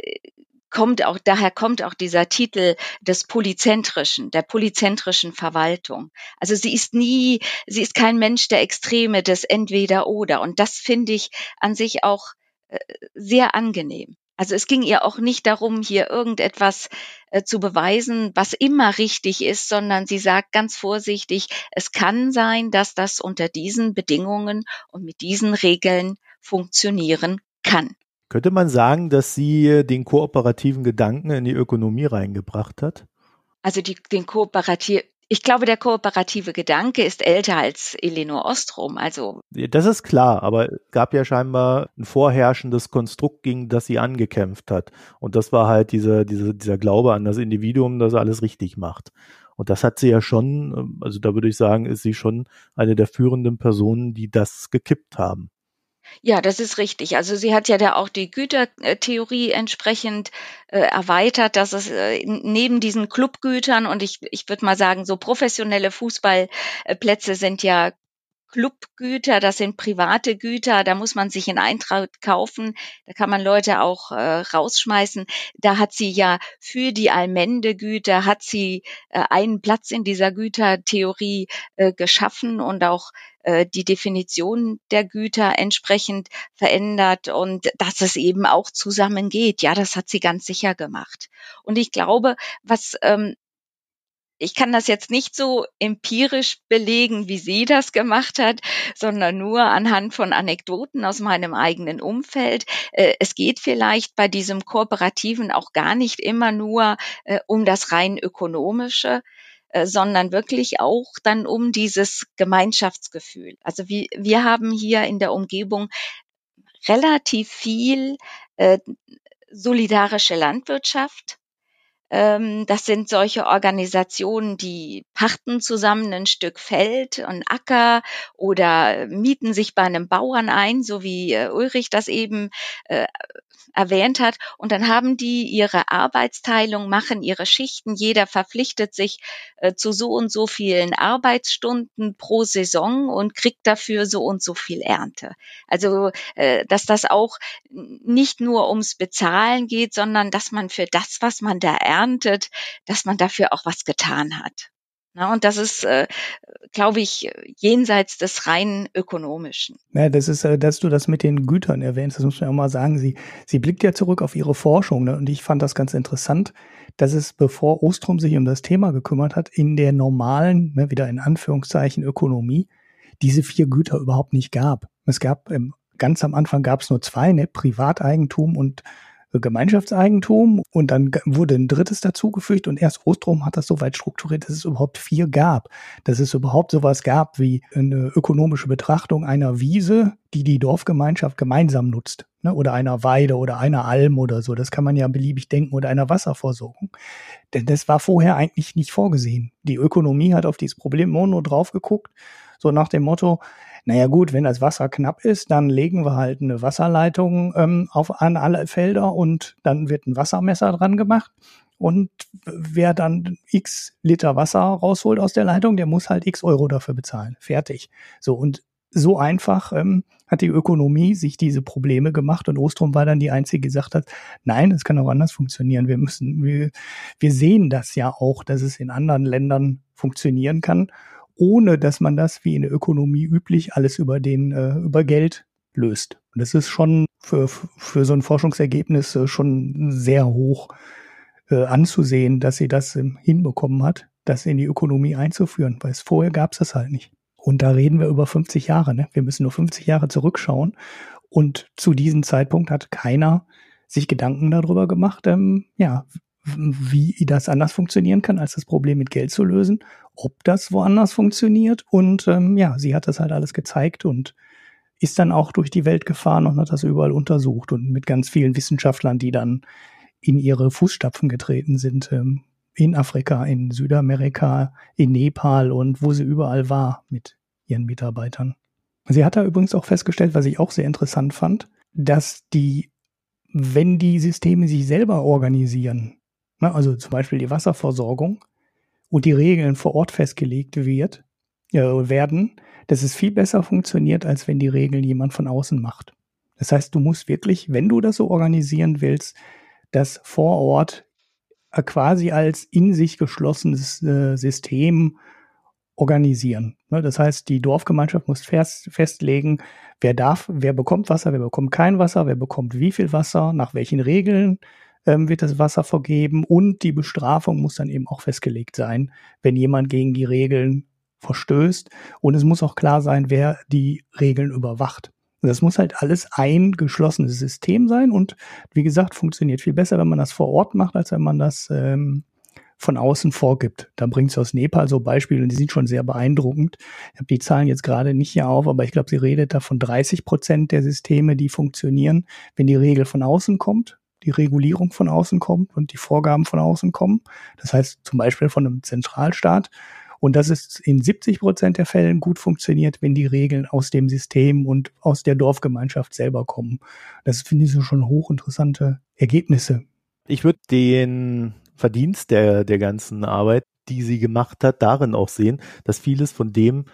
kommt 0.69 1.03
auch, 1.03 1.17
daher 1.23 1.51
kommt 1.51 1.83
auch 1.83 1.93
dieser 1.93 2.29
Titel 2.29 2.75
des 3.01 3.25
Polyzentrischen, 3.25 4.31
der 4.31 4.41
polyzentrischen 4.41 5.33
Verwaltung. 5.33 6.11
Also 6.39 6.55
sie 6.55 6.73
ist 6.73 6.93
nie, 6.93 7.39
sie 7.67 7.81
ist 7.81 7.95
kein 7.95 8.17
Mensch 8.17 8.47
der 8.47 8.61
Extreme 8.61 9.23
des 9.23 9.43
Entweder-Oder. 9.43 10.41
Und 10.41 10.59
das 10.59 10.75
finde 10.75 11.13
ich 11.13 11.31
an 11.59 11.75
sich 11.75 12.03
auch 12.03 12.33
äh, 12.67 12.77
sehr 13.13 13.55
angenehm. 13.55 14.15
Also 14.39 14.55
es 14.55 14.67
ging 14.67 14.83
ihr 14.83 15.03
auch 15.03 15.17
nicht 15.17 15.45
darum, 15.47 15.81
hier 15.81 16.09
irgendetwas 16.09 16.87
äh, 17.29 17.43
zu 17.43 17.59
beweisen, 17.59 18.31
was 18.35 18.53
immer 18.53 18.97
richtig 18.97 19.43
ist, 19.43 19.67
sondern 19.67 20.07
sie 20.07 20.17
sagt 20.17 20.53
ganz 20.53 20.77
vorsichtig, 20.77 21.47
es 21.71 21.91
kann 21.91 22.31
sein, 22.31 22.71
dass 22.71 22.95
das 22.95 23.19
unter 23.19 23.49
diesen 23.49 23.93
Bedingungen 23.93 24.63
und 24.87 25.03
mit 25.03 25.19
diesen 25.19 25.53
Regeln 25.53 26.15
funktionieren 26.39 27.41
kann. 27.63 27.97
Könnte 28.29 28.51
man 28.51 28.69
sagen, 28.69 29.09
dass 29.09 29.33
sie 29.33 29.83
den 29.85 30.05
kooperativen 30.05 30.83
Gedanken 30.83 31.31
in 31.31 31.45
die 31.45 31.53
Ökonomie 31.53 32.05
reingebracht 32.05 32.83
hat? 32.83 33.05
Also 33.63 33.81
die, 33.81 33.95
den 34.11 34.27
kooperativ, 34.27 35.01
ich 35.27 35.41
glaube, 35.41 35.65
der 35.65 35.77
kooperative 35.77 36.53
Gedanke 36.53 37.03
ist 37.03 37.25
älter 37.25 37.57
als 37.57 37.95
Elinor 37.99 38.45
Ostrom. 38.45 38.97
Also 38.97 39.41
das 39.51 39.85
ist 39.85 40.03
klar, 40.03 40.43
aber 40.43 40.71
es 40.71 40.79
gab 40.91 41.13
ja 41.13 41.25
scheinbar 41.25 41.89
ein 41.97 42.05
vorherrschendes 42.05 42.89
Konstrukt, 42.89 43.43
gegen 43.43 43.67
das 43.67 43.87
sie 43.87 43.99
angekämpft 43.99 44.69
hat. 44.69 44.91
Und 45.19 45.35
das 45.35 45.51
war 45.51 45.67
halt 45.67 45.91
diese, 45.91 46.25
diese, 46.25 46.53
dieser 46.53 46.77
Glaube 46.77 47.13
an 47.13 47.25
das 47.25 47.37
Individuum, 47.37 47.99
das 47.99 48.13
alles 48.13 48.43
richtig 48.43 48.77
macht. 48.77 49.11
Und 49.55 49.69
das 49.69 49.83
hat 49.83 49.99
sie 49.99 50.09
ja 50.09 50.21
schon, 50.21 50.99
also 51.01 51.19
da 51.19 51.33
würde 51.33 51.49
ich 51.49 51.57
sagen, 51.57 51.85
ist 51.85 52.03
sie 52.03 52.13
schon 52.13 52.45
eine 52.75 52.95
der 52.95 53.07
führenden 53.07 53.57
Personen, 53.57 54.13
die 54.13 54.31
das 54.31 54.69
gekippt 54.69 55.17
haben. 55.17 55.49
Ja, 56.21 56.41
das 56.41 56.59
ist 56.59 56.77
richtig. 56.77 57.15
Also 57.15 57.35
sie 57.35 57.53
hat 57.53 57.67
ja 57.69 57.77
da 57.77 57.95
auch 57.95 58.09
die 58.09 58.29
Gütertheorie 58.29 59.51
entsprechend 59.51 60.31
äh, 60.67 60.79
erweitert, 60.79 61.55
dass 61.55 61.73
es 61.73 61.89
äh, 61.89 62.23
neben 62.25 62.79
diesen 62.79 63.09
Clubgütern 63.09 63.85
und 63.85 64.03
ich, 64.03 64.19
ich 64.31 64.47
würde 64.49 64.65
mal 64.65 64.77
sagen, 64.77 65.05
so 65.05 65.17
professionelle 65.17 65.91
Fußballplätze 65.91 67.35
sind 67.35 67.63
ja 67.63 67.91
Clubgüter, 68.51 69.39
das 69.39 69.57
sind 69.57 69.77
private 69.77 70.35
Güter, 70.35 70.83
da 70.83 70.95
muss 70.95 71.15
man 71.15 71.29
sich 71.29 71.47
in 71.47 71.57
Eintracht 71.57 72.21
kaufen, 72.21 72.75
da 73.05 73.13
kann 73.13 73.29
man 73.29 73.41
Leute 73.41 73.81
auch 73.81 74.11
äh, 74.11 74.41
rausschmeißen. 74.41 75.25
Da 75.55 75.77
hat 75.77 75.93
sie 75.93 76.09
ja 76.09 76.39
für 76.59 76.91
die 76.91 77.11
Allmende-Güter, 77.11 78.25
hat 78.25 78.41
sie 78.43 78.83
äh, 79.09 79.23
einen 79.29 79.61
Platz 79.61 79.91
in 79.91 80.03
dieser 80.03 80.31
Gütertheorie 80.31 81.47
äh, 81.75 81.93
geschaffen 81.93 82.59
und 82.61 82.83
auch 82.83 83.11
äh, 83.43 83.65
die 83.65 83.85
Definition 83.85 84.79
der 84.91 85.05
Güter 85.05 85.57
entsprechend 85.57 86.29
verändert 86.55 87.29
und 87.29 87.71
dass 87.77 88.01
es 88.01 88.15
eben 88.15 88.45
auch 88.45 88.69
zusammengeht. 88.69 89.61
Ja, 89.61 89.73
das 89.73 89.95
hat 89.95 90.09
sie 90.09 90.19
ganz 90.19 90.45
sicher 90.45 90.75
gemacht. 90.75 91.29
Und 91.63 91.77
ich 91.77 91.91
glaube, 91.91 92.35
was 92.63 92.95
ähm, 93.01 93.35
ich 94.39 94.55
kann 94.55 94.71
das 94.71 94.87
jetzt 94.87 95.11
nicht 95.11 95.35
so 95.35 95.65
empirisch 95.79 96.57
belegen, 96.69 97.27
wie 97.27 97.37
sie 97.37 97.65
das 97.65 97.91
gemacht 97.91 98.39
hat, 98.39 98.61
sondern 98.95 99.37
nur 99.37 99.61
anhand 99.61 100.13
von 100.13 100.33
Anekdoten 100.33 101.03
aus 101.05 101.19
meinem 101.19 101.53
eigenen 101.53 102.01
Umfeld. 102.01 102.65
Äh, 102.93 103.15
es 103.19 103.35
geht 103.35 103.59
vielleicht 103.59 104.15
bei 104.15 104.27
diesem 104.27 104.63
Kooperativen 104.63 105.51
auch 105.51 105.73
gar 105.73 105.93
nicht 105.93 106.19
immer 106.19 106.51
nur 106.51 106.97
äh, 107.25 107.39
um 107.47 107.65
das 107.65 107.91
rein 107.91 108.17
ökonomische, 108.17 109.21
äh, 109.69 109.85
sondern 109.85 110.31
wirklich 110.31 110.79
auch 110.79 111.11
dann 111.23 111.45
um 111.45 111.73
dieses 111.73 112.25
Gemeinschaftsgefühl. 112.37 113.57
Also 113.61 113.89
wir, 113.89 114.07
wir 114.17 114.45
haben 114.45 114.71
hier 114.71 115.03
in 115.03 115.19
der 115.19 115.33
Umgebung 115.33 115.89
relativ 116.87 117.49
viel 117.49 118.17
solidarische 119.51 120.35
Landwirtschaft 120.35 121.38
das 122.09 122.85
sind 122.85 123.07
solche 123.07 123.45
Organisationen, 123.45 124.57
die 124.57 125.05
pachten 125.13 125.61
zusammen 125.61 126.11
ein 126.13 126.25
Stück 126.25 126.59
Feld, 126.59 127.19
und 127.19 127.43
Acker 127.47 128.01
oder 128.35 129.07
mieten 129.07 129.53
sich 129.53 129.75
bei 129.75 129.83
einem 129.83 130.07
Bauern 130.07 130.49
ein, 130.49 130.83
so 130.83 131.03
wie 131.03 131.33
äh, 131.33 131.49
Ulrich 131.49 131.89
das 131.89 132.07
eben 132.07 132.49
äh, 132.85 133.05
erwähnt 133.73 134.19
hat. 134.19 134.37
Und 134.57 134.71
dann 134.71 134.87
haben 134.87 135.17
die 135.17 135.43
ihre 135.43 135.89
Arbeitsteilung, 135.91 136.89
machen 136.89 137.23
ihre 137.23 137.45
Schichten. 137.45 137.95
Jeder 137.95 138.27
verpflichtet 138.27 138.93
sich 138.93 139.19
äh, 139.57 139.73
zu 139.73 139.91
so 139.91 140.09
und 140.11 140.31
so 140.31 140.47
vielen 140.47 140.93
Arbeitsstunden 140.93 142.15
pro 142.15 142.43
Saison 142.43 143.09
und 143.09 143.35
kriegt 143.35 143.65
dafür 143.65 144.05
so 144.05 144.23
und 144.23 144.41
so 144.41 144.53
viel 144.53 144.81
Ernte. 144.81 145.33
Also, 145.67 146.11
äh, 146.35 146.65
dass 146.65 146.85
das 146.85 147.05
auch 147.05 147.37
nicht 147.69 148.41
nur 148.41 148.69
ums 148.69 148.95
Bezahlen 148.95 149.67
geht, 149.67 149.93
sondern 149.93 150.31
dass 150.31 150.51
man 150.51 150.69
für 150.69 150.85
das, 150.85 151.17
was 151.21 151.41
man 151.41 151.59
da 151.59 151.75
erntet, 151.75 152.49
dass 152.85 153.05
man 153.05 153.17
dafür 153.17 153.53
auch 153.53 153.65
was 153.65 153.85
getan 153.85 154.39
hat. 154.39 154.69
Na, 155.13 155.33
und 155.33 155.43
das 155.43 155.57
ist, 155.57 155.83
äh, 155.83 156.07
glaube 156.71 156.99
ich, 156.99 157.31
jenseits 157.57 158.17
des 158.17 158.45
rein 158.45 158.87
ökonomischen. 158.95 159.77
Ja, 159.93 160.09
das 160.09 160.27
ist, 160.27 160.43
äh, 160.45 160.57
dass 160.57 160.79
du 160.79 160.89
das 160.89 161.07
mit 161.07 161.23
den 161.23 161.45
Gütern 161.45 161.81
erwähnst, 161.81 162.17
das 162.17 162.25
muss 162.25 162.39
man 162.39 162.49
ja 162.49 162.53
mal 162.53 162.69
sagen. 162.69 162.99
Sie, 162.99 163.15
sie 163.47 163.59
blickt 163.59 163.83
ja 163.83 163.93
zurück 163.93 164.21
auf 164.21 164.35
ihre 164.35 164.53
Forschung 164.53 165.05
ne? 165.05 165.17
und 165.17 165.27
ich 165.27 165.41
fand 165.41 165.61
das 165.61 165.73
ganz 165.73 165.93
interessant, 165.93 166.53
dass 166.97 167.13
es, 167.13 167.33
bevor 167.33 167.81
Ostrom 167.81 168.19
sich 168.19 168.35
um 168.35 168.45
das 168.45 168.61
Thema 168.61 168.91
gekümmert 168.91 169.35
hat, 169.35 169.49
in 169.49 169.77
der 169.77 169.93
normalen, 169.93 170.73
ne, 170.75 170.91
wieder 170.91 171.07
in 171.09 171.19
Anführungszeichen 171.19 172.03
Ökonomie, 172.03 172.67
diese 173.21 173.41
vier 173.41 173.67
Güter 173.67 173.97
überhaupt 173.97 174.33
nicht 174.33 174.51
gab. 174.51 174.87
Es 175.05 175.19
gab 175.19 175.49
ähm, 175.49 175.73
ganz 175.97 176.23
am 176.23 176.33
Anfang 176.33 176.63
gab 176.63 176.81
es 176.81 176.89
nur 176.89 177.01
zwei, 177.01 177.31
ne, 177.31 177.47
Privateigentum 177.47 178.57
und 178.57 178.83
Gemeinschaftseigentum 179.31 180.63
und 180.71 180.89
dann 180.89 181.11
wurde 181.25 181.55
ein 181.55 181.67
drittes 181.67 182.01
dazugefügt 182.01 182.67
und 182.67 182.81
erst 182.81 183.05
Ostrom 183.05 183.45
hat 183.45 183.57
das 183.57 183.67
so 183.67 183.79
weit 183.79 183.95
strukturiert, 183.95 184.49
dass 184.49 184.55
es 184.55 184.65
überhaupt 184.65 184.97
vier 184.97 185.27
gab. 185.27 185.69
Dass 186.03 186.19
es 186.19 186.33
überhaupt 186.33 186.71
sowas 186.71 187.03
gab 187.03 187.37
wie 187.37 187.61
eine 187.75 188.11
ökonomische 188.15 188.67
Betrachtung 188.67 189.25
einer 189.25 189.59
Wiese, 189.59 190.13
die 190.33 190.43
die 190.43 190.57
Dorfgemeinschaft 190.57 191.37
gemeinsam 191.37 191.89
nutzt. 191.89 192.25
Ne? 192.41 192.53
Oder 192.53 192.73
einer 192.73 193.03
Weide 193.03 193.37
oder 193.37 193.59
einer 193.59 193.85
Alm 193.85 194.17
oder 194.17 194.41
so. 194.41 194.55
Das 194.55 194.71
kann 194.71 194.83
man 194.83 194.95
ja 194.95 195.07
beliebig 195.07 195.49
denken 195.49 195.75
oder 195.75 195.89
einer 195.89 196.09
Wasserversorgung. 196.09 196.89
Denn 197.53 197.65
das 197.65 197.87
war 197.87 197.99
vorher 197.99 198.35
eigentlich 198.35 198.75
nicht 198.75 198.91
vorgesehen. 198.91 199.51
Die 199.63 199.75
Ökonomie 199.75 200.33
hat 200.33 200.45
auf 200.45 200.57
dieses 200.57 200.75
Problem 200.75 201.09
Mono 201.09 201.41
drauf 201.41 201.71
geguckt, 201.71 202.11
so 202.57 202.71
nach 202.71 202.87
dem 202.87 203.03
Motto, 203.03 203.39
naja 203.85 204.07
gut, 204.07 204.33
wenn 204.33 204.43
das 204.43 204.61
Wasser 204.61 204.89
knapp 204.89 205.25
ist, 205.25 205.51
dann 205.51 205.69
legen 205.69 206.05
wir 206.05 206.15
halt 206.15 206.41
eine 206.41 206.61
Wasserleitung 206.61 207.53
ähm, 207.55 207.89
auf 207.91 208.21
an 208.21 208.37
alle 208.37 208.67
Felder 208.67 209.13
und 209.13 209.55
dann 209.63 209.89
wird 209.89 210.07
ein 210.07 210.15
Wassermesser 210.15 210.71
dran 210.73 210.97
gemacht. 210.97 211.31
Und 211.77 212.09
wer 212.45 212.93
dann 212.93 213.37
x 213.49 213.93
Liter 214.03 214.35
Wasser 214.35 214.59
rausholt 214.59 215.17
aus 215.19 215.31
der 215.31 215.45
Leitung, 215.45 215.77
der 215.77 215.85
muss 215.85 216.09
halt 216.09 216.27
x 216.27 216.43
Euro 216.43 216.67
dafür 216.67 216.93
bezahlen. 216.93 217.37
Fertig. 217.39 217.89
So, 218.19 218.35
und 218.35 218.63
so 218.91 219.17
einfach 219.17 219.71
ähm, 219.71 220.03
hat 220.27 220.41
die 220.41 220.47
Ökonomie 220.47 221.15
sich 221.15 221.37
diese 221.37 221.61
Probleme 221.61 222.11
gemacht 222.11 222.49
und 222.49 222.57
Ostrom 222.57 222.93
war 222.93 223.05
dann 223.05 223.19
die 223.19 223.31
einzige, 223.31 223.61
die 223.61 223.67
gesagt 223.67 223.95
hat, 223.95 224.05
nein, 224.43 224.71
es 224.71 224.83
kann 224.83 224.97
auch 224.99 225.09
anders 225.09 225.31
funktionieren. 225.31 225.87
Wir 225.87 225.97
müssen, 225.97 226.43
wir, 226.43 226.69
wir 227.19 227.31
sehen 227.31 227.69
das 227.69 227.95
ja 227.95 228.09
auch, 228.09 228.43
dass 228.43 228.61
es 228.61 228.79
in 228.79 228.89
anderen 228.89 229.25
Ländern 229.25 229.79
funktionieren 229.93 230.61
kann 230.61 230.91
ohne 231.39 231.79
dass 231.79 232.01
man 232.01 232.17
das 232.17 232.43
wie 232.43 232.55
in 232.55 232.63
der 232.63 232.71
Ökonomie 232.71 233.23
üblich 233.23 233.73
alles 233.73 233.97
über 233.97 234.19
den 234.19 234.51
äh, 234.51 234.73
über 234.75 235.03
Geld 235.03 235.45
löst. 235.73 236.19
Und 236.33 236.41
das 236.41 236.53
ist 236.53 236.67
schon 236.67 237.05
für, 237.19 237.47
für 237.47 238.05
so 238.05 238.13
ein 238.13 238.21
Forschungsergebnis 238.21 239.15
äh, 239.15 239.27
schon 239.27 239.91
sehr 239.91 240.27
hoch 240.27 240.67
äh, 241.49 241.63
anzusehen, 241.63 242.41
dass 242.41 242.57
sie 242.57 242.67
das 242.67 242.95
ähm, 242.97 243.17
hinbekommen 243.21 243.83
hat, 243.83 244.07
das 244.25 244.45
in 244.45 244.57
die 244.57 244.65
Ökonomie 244.65 245.15
einzuführen, 245.15 245.79
weil 245.81 245.91
es 245.91 246.01
vorher 246.01 246.31
gab 246.31 246.51
es 246.51 246.59
das 246.59 246.75
halt 246.75 246.91
nicht. 246.91 247.11
Und 247.37 247.61
da 247.61 247.71
reden 247.71 248.01
wir 248.01 248.07
über 248.07 248.27
50 248.27 248.67
Jahre. 248.67 248.93
Ne? 248.93 249.07
Wir 249.13 249.23
müssen 249.23 249.43
nur 249.43 249.53
50 249.53 249.85
Jahre 249.85 250.09
zurückschauen. 250.09 250.75
Und 251.29 251.71
zu 251.77 251.93
diesem 251.93 252.23
Zeitpunkt 252.23 252.69
hat 252.69 252.91
keiner 252.91 253.47
sich 253.87 254.09
Gedanken 254.09 254.51
darüber 254.51 254.87
gemacht, 254.87 255.25
ähm, 255.25 255.65
ja, 255.77 256.05
wie 256.57 257.15
das 257.25 257.49
anders 257.49 257.71
funktionieren 257.71 258.21
kann, 258.21 258.39
als 258.39 258.55
das 258.55 258.65
Problem 258.65 258.97
mit 258.97 259.09
Geld 259.09 259.31
zu 259.31 259.43
lösen, 259.43 259.79
ob 260.15 260.43
das 260.43 260.71
woanders 260.71 261.13
funktioniert. 261.13 261.85
Und 261.89 262.27
ähm, 262.27 262.57
ja, 262.57 262.77
sie 262.77 262.95
hat 262.95 263.07
das 263.07 263.19
halt 263.19 263.31
alles 263.31 263.53
gezeigt 263.53 264.05
und 264.05 264.35
ist 264.99 265.17
dann 265.17 265.31
auch 265.31 265.51
durch 265.51 265.69
die 265.69 265.85
Welt 265.85 266.05
gefahren 266.05 266.45
und 266.45 266.57
hat 266.57 266.71
das 266.71 266.83
überall 266.83 267.11
untersucht 267.11 267.71
und 267.71 267.89
mit 267.89 268.05
ganz 268.05 268.29
vielen 268.29 268.55
Wissenschaftlern, 268.55 269.17
die 269.17 269.31
dann 269.31 269.61
in 270.21 270.37
ihre 270.37 270.71
Fußstapfen 270.71 271.29
getreten 271.29 271.77
sind, 271.77 272.11
ähm, 272.11 272.41
in 272.75 272.95
Afrika, 272.95 273.45
in 273.45 273.71
Südamerika, 273.71 274.73
in 274.95 275.11
Nepal 275.11 275.71
und 275.71 276.01
wo 276.01 276.13
sie 276.13 276.23
überall 276.23 276.69
war 276.69 277.05
mit 277.09 277.37
ihren 277.65 277.85
Mitarbeitern. 277.85 278.55
Sie 279.07 279.25
hat 279.25 279.35
da 279.35 279.43
übrigens 279.43 279.73
auch 279.73 279.85
festgestellt, 279.85 280.33
was 280.33 280.45
ich 280.45 280.59
auch 280.59 280.71
sehr 280.71 280.85
interessant 280.85 281.33
fand, 281.33 281.69
dass 281.93 282.47
die, 282.53 282.91
wenn 283.51 283.97
die 283.97 284.19
Systeme 284.19 284.67
sich 284.67 284.85
selber 284.85 285.23
organisieren, 285.23 286.18
also 286.59 286.95
zum 286.95 287.11
Beispiel 287.11 287.39
die 287.39 287.49
Wasserversorgung, 287.49 288.43
und 289.09 289.25
die 289.25 289.31
Regeln 289.31 289.75
vor 289.75 289.95
Ort 289.95 290.11
festgelegt 290.11 290.77
wird, 290.77 291.23
äh, 291.73 291.79
werden, 291.81 292.55
dass 292.87 293.03
es 293.03 293.15
viel 293.15 293.31
besser 293.31 293.63
funktioniert, 293.63 294.25
als 294.25 294.47
wenn 294.47 294.59
die 294.59 294.67
Regeln 294.67 295.03
jemand 295.03 295.33
von 295.33 295.47
außen 295.47 295.81
macht. 295.81 296.13
Das 296.57 296.71
heißt, 296.71 296.93
du 296.93 296.99
musst 296.99 297.27
wirklich, 297.27 297.71
wenn 297.71 297.89
du 297.89 298.01
das 298.01 298.17
so 298.17 298.29
organisieren 298.29 299.01
willst, 299.01 299.35
das 299.91 300.19
vor 300.23 300.57
Ort 300.57 301.05
äh, 301.71 301.83
quasi 301.83 302.31
als 302.31 302.63
in 302.63 302.93
sich 302.93 303.17
geschlossenes 303.17 304.01
äh, 304.03 304.35
System 304.35 305.17
organisieren. 305.95 306.77
Ne, 306.89 307.01
das 307.01 307.19
heißt, 307.19 307.49
die 307.49 307.61
Dorfgemeinschaft 307.61 308.27
muss 308.27 308.41
fest, 308.41 308.89
festlegen, 308.91 309.59
wer 309.99 310.13
darf, 310.13 310.49
wer 310.51 310.73
bekommt 310.73 311.09
Wasser, 311.09 311.33
wer 311.33 311.39
bekommt 311.39 311.71
kein 311.71 311.99
Wasser, 311.99 312.25
wer 312.25 312.35
bekommt 312.35 312.79
wie 312.79 312.91
viel 312.91 313.11
Wasser, 313.11 313.53
nach 313.53 313.73
welchen 313.73 313.99
Regeln 313.99 314.59
ähm, 315.05 315.29
wird 315.29 315.41
das 315.41 315.59
Wasser 315.59 315.83
vergeben 315.83 316.43
und 316.43 316.83
die 316.83 316.91
Bestrafung 316.91 317.61
muss 317.61 317.75
dann 317.75 317.89
eben 317.89 318.07
auch 318.07 318.21
festgelegt 318.21 318.75
sein, 318.75 319.11
wenn 319.41 319.55
jemand 319.55 319.89
gegen 319.89 320.13
die 320.13 320.25
Regeln 320.25 320.85
verstößt. 321.19 321.89
Und 322.21 322.35
es 322.35 322.43
muss 322.43 322.63
auch 322.63 322.75
klar 322.75 323.01
sein, 323.01 323.29
wer 323.29 323.59
die 323.67 324.03
Regeln 324.19 324.51
überwacht. 324.51 325.11
Das 325.41 325.61
muss 325.61 325.79
halt 325.79 326.01
alles 326.01 326.27
ein 326.31 326.73
geschlossenes 326.73 327.39
System 327.39 327.87
sein 327.87 328.11
und 328.11 328.35
wie 328.73 328.83
gesagt, 328.83 329.15
funktioniert 329.15 329.61
viel 329.61 329.73
besser, 329.73 329.97
wenn 329.97 330.09
man 330.09 330.19
das 330.19 330.33
vor 330.33 330.49
Ort 330.49 330.75
macht, 330.75 330.95
als 330.95 331.11
wenn 331.11 331.21
man 331.21 331.39
das 331.39 331.69
ähm, 331.71 332.25
von 332.79 332.97
außen 332.97 333.31
vorgibt. 333.31 333.91
Da 333.95 334.07
bringt 334.07 334.31
es 334.31 334.37
aus 334.37 334.53
Nepal 334.53 334.87
so 334.89 334.99
Beispiele 334.99 335.43
und 335.43 335.49
die 335.49 335.55
sind 335.55 335.71
schon 335.71 335.87
sehr 335.87 336.03
beeindruckend. 336.03 336.77
Ich 337.13 337.19
habe 337.19 337.27
die 337.27 337.39
Zahlen 337.39 337.67
jetzt 337.67 337.83
gerade 337.83 338.13
nicht 338.13 338.31
hier 338.31 338.49
auf, 338.49 338.67
aber 338.67 338.83
ich 338.83 338.91
glaube, 338.91 339.09
sie 339.09 339.17
redet 339.17 339.53
da 339.53 339.59
von 339.59 339.79
30 339.79 340.25
Prozent 340.25 340.71
der 340.71 340.83
Systeme, 340.83 341.35
die 341.35 341.49
funktionieren, 341.49 342.25
wenn 342.55 342.67
die 342.67 342.75
Regel 342.75 343.05
von 343.05 343.21
außen 343.21 343.57
kommt, 343.57 343.98
die 344.23 344.31
Regulierung 344.31 344.91
von 344.91 345.07
außen 345.07 345.39
kommt 345.39 345.75
und 345.75 345.93
die 345.93 345.97
Vorgaben 345.97 346.45
von 346.45 346.59
außen 346.59 346.91
kommen. 346.91 347.21
Das 347.57 347.73
heißt 347.73 347.99
zum 348.03 348.17
Beispiel 348.17 348.49
von 348.49 348.65
einem 348.65 348.83
Zentralstaat. 348.83 349.69
Und 350.19 350.35
dass 350.35 350.49
es 350.49 350.79
in 350.81 351.01
70 351.01 351.39
Prozent 351.39 351.77
der 351.77 351.85
Fällen 351.85 352.19
gut 352.19 352.39
funktioniert, 352.39 353.01
wenn 353.01 353.15
die 353.15 353.25
Regeln 353.25 353.65
aus 353.65 353.89
dem 353.89 354.09
System 354.09 354.65
und 354.65 354.91
aus 354.99 355.23
der 355.23 355.35
Dorfgemeinschaft 355.35 356.13
selber 356.13 356.43
kommen. 356.45 356.79
Das 357.23 357.41
finde 357.41 357.65
ich 357.65 357.71
so 357.71 357.81
schon 357.81 358.05
hochinteressante 358.07 358.99
Ergebnisse. 359.15 359.83
Ich 360.27 360.43
würde 360.43 360.59
den 360.69 361.53
Verdienst 361.75 362.31
der, 362.31 362.65
der 362.65 362.77
ganzen 362.77 363.23
Arbeit, 363.23 363.63
die 363.87 364.01
sie 364.01 364.19
gemacht 364.19 364.63
hat, 364.63 364.81
darin 364.81 365.15
auch 365.15 365.29
sehen, 365.29 365.61
dass 365.85 365.99
vieles 365.99 366.33
von 366.33 366.51
dem, 366.51 366.85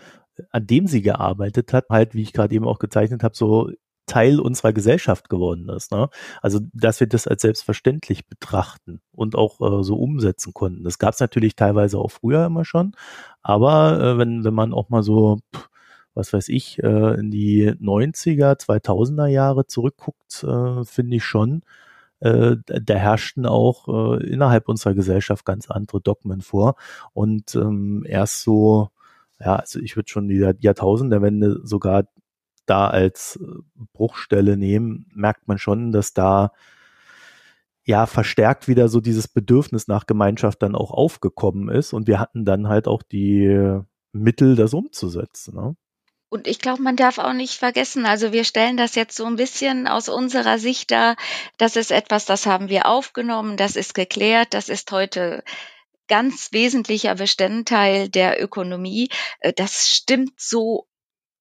an 0.52 0.68
dem 0.68 0.86
sie 0.88 1.02
gearbeitet 1.02 1.74
hat, 1.74 1.86
halt, 1.90 2.14
wie 2.14 2.22
ich 2.22 2.34
gerade 2.34 2.54
eben 2.54 2.66
auch 2.66 2.80
gezeichnet 2.80 3.24
habe, 3.24 3.36
so 3.36 3.72
Teil 4.06 4.40
unserer 4.40 4.74
Gesellschaft 4.74 5.30
geworden 5.30 5.70
ist. 5.70 5.92
Ne? 5.92 6.10
Also, 6.42 6.60
dass 6.74 7.00
wir 7.00 7.08
das 7.08 7.28
als 7.28 7.42
selbstverständlich 7.42 8.28
betrachten 8.28 9.02
und 9.12 9.36
auch 9.36 9.60
äh, 9.62 9.84
so 9.84 9.96
umsetzen 9.96 10.54
konnten. 10.54 10.84
Das 10.84 11.00
gab 11.00 11.14
es 11.14 11.20
natürlich 11.20 11.56
teilweise 11.56 11.98
auch 12.00 12.12
früher 12.12 12.46
immer 12.46 12.66
schon, 12.66 12.96
aber 13.42 14.00
äh, 14.02 14.18
wenn, 14.18 14.44
wenn 14.44 14.54
man 14.54 14.74
auch 14.74 14.90
mal 14.90 15.04
so, 15.04 15.40
was 16.14 16.34
weiß 16.34 16.50
ich, 16.50 16.82
äh, 16.84 17.20
in 17.20 17.32
die 17.32 17.72
90er, 17.72 18.60
2000er 18.60 19.28
Jahre 19.28 19.68
zurückguckt, 19.68 20.44
äh, 20.44 20.84
finde 20.86 21.18
ich 21.18 21.24
schon, 21.26 21.64
äh, 22.20 22.58
da 22.66 22.96
herrschten 22.96 23.46
auch 23.46 23.88
äh, 23.88 24.24
innerhalb 24.26 24.70
unserer 24.70 24.94
Gesellschaft 24.94 25.46
ganz 25.46 25.70
andere 25.70 26.02
Dogmen 26.02 26.42
vor. 26.42 26.76
Und 27.14 27.56
ähm, 27.56 28.06
erst 28.08 28.44
so, 28.44 28.90
ja, 29.40 29.58
also 29.58 29.80
ich 29.80 29.96
würde 29.96 30.10
schon 30.10 30.28
die 30.28 30.38
Jahrtausendewende 30.60 31.60
sogar 31.64 32.06
da 32.66 32.88
als 32.88 33.40
äh, 33.42 33.46
Bruchstelle 33.94 34.58
nehmen, 34.58 35.10
merkt 35.14 35.48
man 35.48 35.58
schon, 35.58 35.92
dass 35.92 36.14
da 36.14 36.52
ja 37.84 38.08
verstärkt 38.08 38.68
wieder 38.68 38.88
so 38.88 39.00
dieses 39.00 39.28
Bedürfnis 39.28 39.88
nach 39.88 40.08
Gemeinschaft 40.08 40.62
dann 40.64 40.76
auch 40.76 40.92
aufgekommen 40.92 41.70
ist 41.70 41.94
und 41.94 42.08
wir 42.08 42.20
hatten 42.20 42.44
dann 42.44 42.68
halt 42.68 42.88
auch 42.88 43.04
die 43.04 43.80
Mittel, 44.12 44.56
das 44.56 44.74
umzusetzen. 44.74 45.56
Ne? 45.56 45.76
Und 46.30 46.48
ich 46.48 46.60
glaube, 46.60 46.82
man 46.82 46.96
darf 46.96 47.20
auch 47.20 47.34
nicht 47.34 47.54
vergessen, 47.54 48.06
also 48.06 48.34
wir 48.34 48.44
stellen 48.44 48.78
das 48.78 48.96
jetzt 48.96 49.16
so 49.16 49.26
ein 49.26 49.36
bisschen 49.36 49.88
aus 49.88 50.10
unserer 50.10 50.58
Sicht 50.58 50.92
dar, 50.92 51.16
das 51.58 51.76
ist 51.76 51.92
etwas, 51.92 52.26
das 52.26 52.46
haben 52.46 52.70
wir 52.70 52.88
aufgenommen, 52.88 53.58
das 53.58 53.76
ist 53.76 53.94
geklärt, 53.94 54.54
das 54.54 54.70
ist 54.70 54.92
heute 54.92 55.44
ganz 56.08 56.52
wesentlicher 56.52 57.16
Bestandteil 57.16 58.10
der 58.10 58.42
Ökonomie. 58.42 59.10
Äh, 59.40 59.54
das 59.54 59.90
stimmt 59.90 60.40
so 60.40 60.88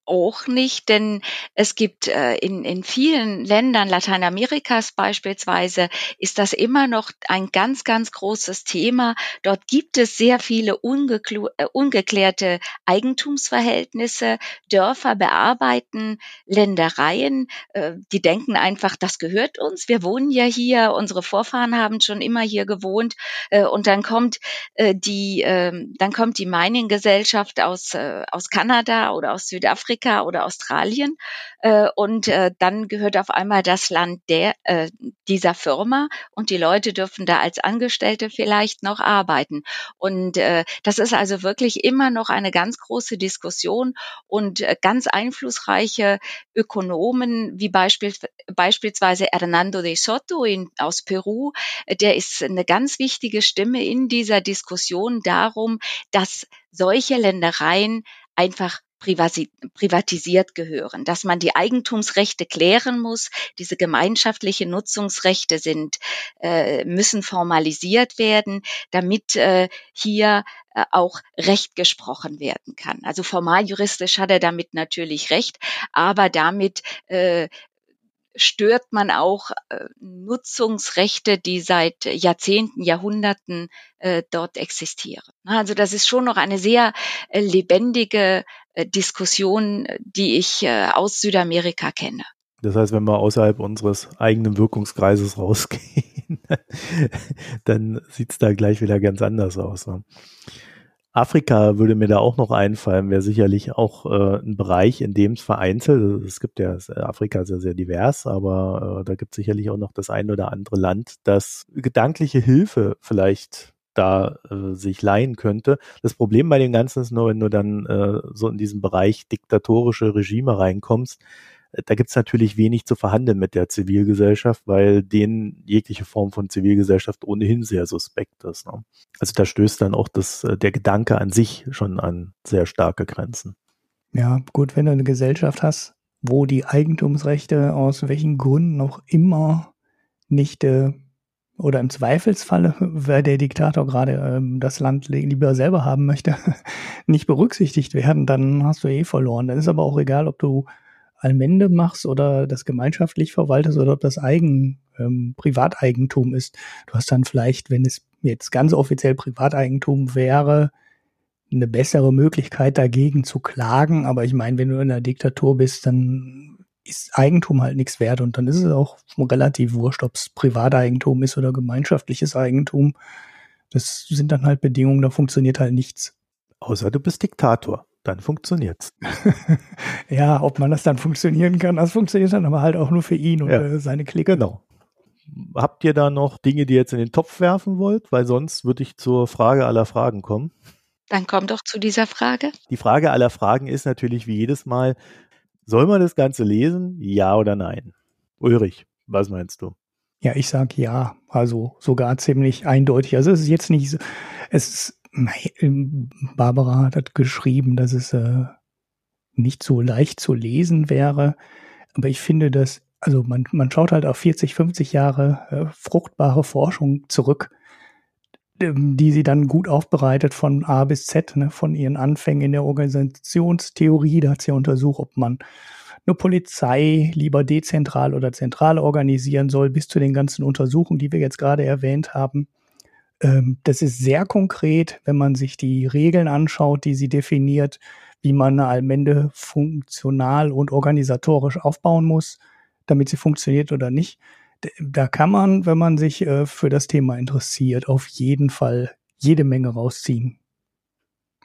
auch 0.07 0.47
nicht, 0.47 0.89
denn 0.89 1.23
es 1.55 1.75
gibt 1.75 2.09
äh, 2.09 2.37
in, 2.37 2.65
in 2.65 2.85
vielen 2.85 3.45
Ländern 3.45 3.89
Lateinamerikas 3.89 4.93
beispielsweise 4.93 5.89
ist 6.19 6.39
das 6.39 6.53
immer 6.53 6.87
noch 6.87 7.11
ein 7.29 7.49
ganz, 7.53 7.85
ganz 7.85 8.13
großes 8.13 8.65
Thema. 8.65 9.15
Dort 9.43 9.67
gibt 9.67 9.99
es 9.99 10.17
sehr 10.17 10.39
viele 10.39 10.75
äh, 10.75 11.67
ungeklärte 11.73 12.61
Eigentumsverhältnisse. 12.85 14.39
Dörfer 14.71 15.15
bearbeiten 15.15 16.19
Ländereien. 16.47 17.49
Äh, 17.73 17.93
die 18.13 18.21
denken 18.21 18.57
einfach, 18.57 18.97
das 18.97 19.19
gehört 19.19 19.59
uns. 19.59 19.89
Wir 19.89 20.03
wohnen 20.03 20.31
ja 20.31 20.45
hier. 20.45 20.93
Unsere 20.93 21.23
Vorfahren 21.23 21.77
haben 21.77 22.01
schon 22.01 22.21
immer 22.21 22.43
hier 22.43 22.67
gewohnt. 22.67 23.15
Äh, 23.51 23.65
und 23.65 23.87
dann 23.87 24.03
kommt 24.03 24.39
äh, 24.75 24.95
die, 24.95 25.43
äh, 25.43 25.73
dann 25.99 26.13
kommt 26.13 26.39
die 26.39 26.47
Mining-Gesellschaft 26.47 27.61
aus, 27.61 27.95
äh, 27.95 28.25
aus 28.31 28.51
Kanada 28.51 29.13
oder 29.13 29.33
aus 29.33 29.49
Südafrika 29.49 29.94
Afrika 29.95 30.23
oder 30.23 30.45
Australien 30.45 31.17
äh, 31.61 31.89
und 31.95 32.29
äh, 32.29 32.51
dann 32.59 32.89
gehört 32.89 33.17
auf 33.17 33.31
einmal 33.31 33.63
das 33.63 33.91
Land 33.91 34.23
der 34.29 34.55
äh, 34.65 34.91
dieser 35.29 35.55
Firma 35.55 36.09
und 36.33 36.51
die 36.51 36.57
Leute 36.57 36.93
dürfen 36.93 37.27
da 37.27 37.41
als 37.41 37.59
Angestellte 37.59 38.29
vielleicht 38.29 38.83
noch 38.83 38.99
arbeiten. 38.99 39.63
Und 39.97 40.37
äh, 40.37 40.65
das 40.83 40.99
ist 40.99 41.15
also 41.15 41.43
wirklich 41.43 41.85
immer 41.85 42.11
noch 42.11 42.29
eine 42.29 42.51
ganz 42.51 42.79
große 42.79 43.19
Diskussion 43.19 43.95
und 44.27 44.61
äh, 44.61 44.77
ganz 44.81 45.07
einflussreiche 45.07 46.19
Ökonomen 46.55 47.53
wie 47.55 47.69
Beispiel, 47.69 48.13
beispielsweise 48.55 49.27
Hernando 49.31 49.81
de 49.81 49.95
Soto 49.95 50.45
in, 50.45 50.71
aus 50.79 51.03
Peru, 51.03 51.53
äh, 51.87 51.95
der 51.95 52.17
ist 52.17 52.43
eine 52.43 52.65
ganz 52.65 52.99
wichtige 52.99 53.43
Stimme 53.43 53.85
in 53.85 54.09
dieser 54.09 54.41
Diskussion 54.41 55.21
darum, 55.23 55.79
dass 56.11 56.47
solche 56.73 57.17
Ländereien 57.17 58.03
einfach 58.37 58.81
privatisiert 59.05 60.55
gehören, 60.55 61.05
dass 61.05 61.25
man 61.25 61.39
die 61.39 61.55
Eigentumsrechte 61.55 62.47
klären 62.47 63.01
muss. 63.01 63.31
Diese 63.59 63.77
gemeinschaftlichen 63.77 64.71
Nutzungsrechte 64.71 65.59
sind, 65.59 65.97
äh, 66.41 66.85
müssen 66.85 67.23
formalisiert 67.23 68.19
werden, 68.19 68.63
damit 68.91 69.37
äh, 69.37 69.69
hier 69.93 70.45
äh, 70.75 70.85
auch 70.91 71.21
Recht 71.39 71.77
gesprochen 71.77 72.41
werden 72.41 72.77
kann. 72.77 73.01
Also 73.05 73.23
formal 73.23 73.65
juristisch 73.65 74.19
hat 74.19 74.31
er 74.31 74.41
damit 74.41 74.75
natürlich 74.75 75.31
Recht, 75.31 75.59
aber 75.93 76.29
damit 76.29 76.83
stört 78.37 78.85
man 78.91 79.11
auch 79.11 79.51
äh, 79.69 79.87
Nutzungsrechte, 80.01 81.39
die 81.39 81.61
seit 81.61 82.05
Jahrzehnten, 82.05 82.83
Jahrhunderten 82.83 83.69
äh, 83.99 84.23
dort 84.31 84.57
existieren. 84.57 85.25
Also 85.45 85.75
das 85.75 85.93
ist 85.93 86.07
schon 86.07 86.25
noch 86.25 86.37
eine 86.37 86.59
sehr 86.59 86.93
äh, 87.29 87.41
lebendige 87.41 88.45
Diskussion, 88.77 89.87
die 90.01 90.37
ich 90.37 90.69
aus 90.69 91.21
Südamerika 91.21 91.93
kenne. 91.93 92.25
Das 92.61 92.75
heißt, 92.75 92.93
wenn 92.93 93.05
wir 93.05 93.19
außerhalb 93.19 93.61
unseres 93.61 94.09
eigenen 94.19 94.59
Wirkungskreises 94.59 95.39
rausgehen, 95.39 96.41
dann 97.65 98.01
sieht's 98.09 98.39
da 98.39 98.53
gleich 98.53 98.81
wieder 98.81 98.99
ganz 98.99 99.23
anders 99.23 99.59
aus. 99.59 99.87
Ne? 99.87 100.03
Afrika 101.15 101.79
würde 101.79 101.95
mir 101.95 102.09
da 102.09 102.19
auch 102.19 102.37
noch 102.37 102.51
einfallen, 102.51 103.09
wäre 103.09 103.23
sicherlich 103.23 103.71
auch 103.73 104.05
äh, 104.05 104.39
ein 104.41 104.57
Bereich, 104.57 105.01
in 105.01 105.15
dem 105.15 105.33
es 105.35 105.43
vereinzelt, 105.43 106.03
also 106.03 106.27
es 106.27 106.41
gibt 106.41 106.59
ja, 106.59 106.77
Afrika 106.97 107.41
ist 107.41 107.51
ja 107.51 107.59
sehr 107.59 107.75
divers, 107.75 108.27
aber 108.27 108.99
äh, 109.01 109.05
da 109.05 109.15
gibt 109.15 109.33
es 109.33 109.37
sicherlich 109.37 109.71
auch 109.71 109.77
noch 109.77 109.93
das 109.93 110.11
ein 110.11 110.29
oder 110.33 110.53
andere 110.53 110.77
Land, 110.77 111.15
das 111.23 111.67
gedankliche 111.73 112.41
Hilfe 112.41 112.97
vielleicht 113.01 113.75
da 113.95 114.39
äh, 114.51 114.75
sich 114.75 115.03
leihen 115.03 115.37
könnte. 115.37 115.79
Das 116.03 116.15
Problem 116.15 116.49
bei 116.49 116.59
dem 116.59 116.73
Ganzen 116.73 117.03
ist 117.03 117.13
nur, 117.13 117.29
wenn 117.29 117.39
du 117.39 117.49
dann 117.49 117.87
äh, 117.87 118.21
so 118.33 118.49
in 118.49 118.59
diesen 118.59 118.81
Bereich 118.81 119.29
diktatorische 119.29 120.17
Regime 120.17 120.59
reinkommst, 120.59 121.21
da 121.87 121.95
gibt 121.95 122.11
es 122.11 122.17
natürlich 122.17 122.57
wenig 122.57 122.85
zu 122.87 122.95
verhandeln 122.95 123.39
mit 123.39 123.55
der 123.55 123.69
Zivilgesellschaft, 123.69 124.63
weil 124.67 125.03
denen 125.03 125.63
jegliche 125.65 126.05
Form 126.05 126.31
von 126.31 126.49
Zivilgesellschaft 126.49 127.25
ohnehin 127.25 127.63
sehr 127.63 127.87
suspekt 127.87 128.45
ist. 128.45 128.67
Ne? 128.67 128.85
Also 129.19 129.33
da 129.35 129.45
stößt 129.45 129.81
dann 129.81 129.95
auch 129.95 130.09
das, 130.09 130.45
äh, 130.45 130.57
der 130.57 130.73
Gedanke 130.73 131.21
an 131.21 131.31
sich 131.31 131.67
schon 131.71 132.01
an 132.01 132.35
sehr 132.47 132.67
starke 132.67 133.07
Grenzen. 133.07 133.57
Ja, 134.13 134.41
gut, 134.53 134.77
wenn 134.77 134.87
du 134.87 134.93
eine 134.93 135.05
Gesellschaft 135.05 135.63
hast, 135.63 135.95
wo 136.23 136.47
die 136.47 136.65
Eigentumsrechte 136.65 137.75
aus 137.75 138.09
welchen 138.09 138.39
Gründen 138.39 138.81
auch 138.81 139.01
immer 139.07 139.75
nicht 140.29 140.65
äh, 140.65 140.93
oder 141.59 141.81
im 141.81 141.91
Zweifelsfalle, 141.91 142.75
wer 142.81 143.23
der 143.23 143.39
Diktator 143.39 143.87
gerade 143.87 144.13
ähm, 144.13 144.61
das 144.61 144.81
Land 144.81 145.09
lieber 145.09 145.55
selber 145.55 145.85
haben 145.85 146.07
möchte, 146.07 146.37
nicht 147.07 147.27
berücksichtigt 147.27 147.95
werden, 147.95 148.27
dann 148.27 148.65
hast 148.65 148.85
du 148.85 148.89
eh 148.89 149.05
verloren. 149.05 149.49
Dann 149.49 149.59
ist 149.59 149.69
aber 149.69 149.83
auch 149.83 149.99
egal, 149.99 150.29
ob 150.29 150.39
du 150.39 150.65
Allmende 151.25 151.69
machst 151.69 152.07
oder 152.07 152.47
das 152.47 152.65
gemeinschaftlich 152.65 153.33
verwaltest 153.33 153.79
oder 153.79 153.95
ob 153.95 154.01
das 154.01 154.19
Eigen, 154.19 154.79
ähm, 154.99 155.35
Privateigentum 155.37 156.35
ist. 156.35 156.57
Du 156.87 156.95
hast 156.95 157.11
dann 157.11 157.25
vielleicht, 157.25 157.71
wenn 157.71 157.85
es 157.85 158.03
jetzt 158.23 158.51
ganz 158.51 158.73
offiziell 158.73 159.15
Privateigentum 159.15 160.15
wäre, 160.15 160.71
eine 161.53 161.67
bessere 161.67 162.13
Möglichkeit 162.13 162.79
dagegen 162.79 163.25
zu 163.25 163.41
klagen. 163.41 164.07
Aber 164.07 164.25
ich 164.25 164.35
meine, 164.35 164.59
wenn 164.59 164.69
du 164.69 164.77
in 164.77 164.91
einer 164.91 165.01
Diktatur 165.01 165.57
bist, 165.57 165.87
dann 165.87 166.59
ist 166.85 167.11
Eigentum 167.15 167.63
halt 167.63 167.77
nichts 167.77 167.99
wert 168.01 168.21
und 168.21 168.37
dann 168.37 168.47
ist 168.47 168.57
es 168.57 168.71
auch 168.71 168.99
relativ 169.19 169.75
wurscht, 169.75 170.03
ob 170.03 170.17
es 170.17 170.29
Privateigentum 170.29 171.23
ist 171.23 171.39
oder 171.39 171.53
gemeinschaftliches 171.53 172.37
Eigentum. 172.37 172.95
Das 173.71 174.07
sind 174.09 174.31
dann 174.33 174.45
halt 174.45 174.61
Bedingungen, 174.61 175.01
da 175.01 175.11
funktioniert 175.11 175.61
halt 175.61 175.73
nichts. 175.73 176.17
Außer 176.61 176.91
du 176.91 177.01
bist 177.01 177.23
Diktator 177.23 177.87
dann 178.05 178.21
funktioniert's. 178.21 178.93
ja, 180.09 180.41
ob 180.43 180.59
man 180.59 180.71
das 180.71 180.83
dann 180.83 180.99
funktionieren 180.99 181.59
kann, 181.59 181.77
das 181.77 181.93
funktioniert 181.93 182.33
dann 182.33 182.47
aber 182.47 182.63
halt 182.63 182.77
auch 182.77 182.91
nur 182.91 183.03
für 183.03 183.17
ihn 183.17 183.43
und 183.43 183.51
ja. 183.51 183.61
äh, 183.61 183.79
seine 183.79 184.05
Clique. 184.05 184.33
Genau. 184.33 184.63
Habt 185.55 185.85
ihr 185.85 185.95
da 185.95 186.11
noch 186.11 186.39
Dinge, 186.39 186.67
die 186.67 186.75
ihr 186.75 186.81
jetzt 186.81 186.93
in 186.93 186.99
den 186.99 187.13
Topf 187.13 187.41
werfen 187.41 187.79
wollt? 187.79 188.13
Weil 188.13 188.27
sonst 188.27 188.65
würde 188.65 188.83
ich 188.83 188.97
zur 188.99 189.27
Frage 189.27 189.67
aller 189.67 189.87
Fragen 189.87 190.23
kommen. 190.23 190.53
Dann 191.09 191.27
komm 191.27 191.47
doch 191.47 191.63
zu 191.63 191.79
dieser 191.79 192.07
Frage. 192.07 192.53
Die 192.71 192.77
Frage 192.77 193.11
aller 193.11 193.31
Fragen 193.31 193.67
ist 193.67 193.87
natürlich 193.87 194.27
wie 194.27 194.37
jedes 194.37 194.67
Mal, 194.67 194.97
soll 195.67 195.87
man 195.87 196.01
das 196.01 196.15
Ganze 196.15 196.45
lesen? 196.45 196.99
Ja 197.01 197.37
oder 197.37 197.57
nein? 197.57 197.93
Ulrich, 198.39 198.87
was 199.07 199.31
meinst 199.31 199.63
du? 199.63 199.75
Ja, 200.21 200.35
ich 200.37 200.49
sag 200.49 200.77
ja, 200.79 201.17
also 201.29 201.77
sogar 201.81 202.17
ziemlich 202.17 202.67
eindeutig. 202.67 203.17
Also 203.17 203.31
es 203.31 203.41
ist 203.41 203.49
jetzt 203.49 203.71
nicht 203.71 203.91
so, 203.91 203.99
es 204.51 204.69
ist, 204.69 205.01
Barbara 206.37 206.91
hat 206.95 207.15
geschrieben, 207.15 207.77
dass 207.77 207.93
es 207.93 208.13
äh, 208.13 208.45
nicht 209.35 209.63
so 209.63 209.81
leicht 209.81 210.21
zu 210.21 210.35
lesen 210.35 210.91
wäre, 210.91 211.37
aber 211.95 212.09
ich 212.09 212.21
finde, 212.21 212.51
dass, 212.51 212.83
also 213.01 213.23
man, 213.23 213.45
man 213.53 213.71
schaut 213.71 213.93
halt 213.93 214.07
auf 214.07 214.17
40, 214.19 214.55
50 214.55 214.93
Jahre 214.93 215.47
äh, 215.51 215.67
fruchtbare 215.73 216.45
Forschung 216.45 217.05
zurück, 217.09 217.51
ähm, 218.61 218.97
die 218.97 219.13
sie 219.13 219.23
dann 219.23 219.47
gut 219.47 219.69
aufbereitet 219.69 220.35
von 220.35 220.65
A 220.65 220.85
bis 220.85 221.07
Z, 221.07 221.37
ne, 221.37 221.51
von 221.51 221.75
ihren 221.75 221.97
Anfängen 221.97 222.43
in 222.43 222.53
der 222.53 222.65
Organisationstheorie, 222.65 224.21
da 224.21 224.31
hat 224.31 224.43
sie 224.43 224.53
untersucht, 224.53 225.01
ob 225.01 225.17
man 225.17 225.39
eine 226.07 226.15
Polizei 226.15 227.11
lieber 227.15 227.45
dezentral 227.45 228.15
oder 228.15 228.33
zentral 228.33 228.79
organisieren 228.79 229.49
soll, 229.49 229.71
bis 229.71 229.89
zu 229.89 229.99
den 229.99 230.13
ganzen 230.13 230.45
Untersuchungen, 230.45 230.99
die 230.99 231.11
wir 231.11 231.19
jetzt 231.19 231.39
gerade 231.39 231.65
erwähnt 231.65 232.15
haben. 232.15 232.49
Ähm, 233.21 233.59
das 233.65 233.83
ist 233.83 233.99
sehr 233.99 234.27
konkret, 234.27 235.01
wenn 235.05 235.17
man 235.17 235.35
sich 235.35 235.57
die 235.57 235.87
Regeln 235.87 236.29
anschaut, 236.29 236.85
die 236.85 236.95
sie 236.95 237.09
definiert, 237.09 237.79
wie 238.23 238.33
man 238.33 238.59
eine 238.59 238.69
Allmende 238.69 239.31
funktional 239.35 240.51
und 240.53 240.73
organisatorisch 240.73 241.59
aufbauen 241.59 242.05
muss, 242.05 242.39
damit 242.87 243.09
sie 243.09 243.17
funktioniert 243.17 243.73
oder 243.73 243.91
nicht. 243.91 244.19
Da 244.81 245.09
kann 245.09 245.31
man, 245.31 245.67
wenn 245.67 245.79
man 245.79 245.99
sich 245.99 246.27
äh, 246.27 246.47
für 246.47 246.71
das 246.71 246.87
Thema 246.87 247.19
interessiert, 247.19 247.89
auf 247.89 248.07
jeden 248.09 248.51
Fall 248.51 248.95
jede 249.19 249.45
Menge 249.45 249.69
rausziehen. 249.69 250.39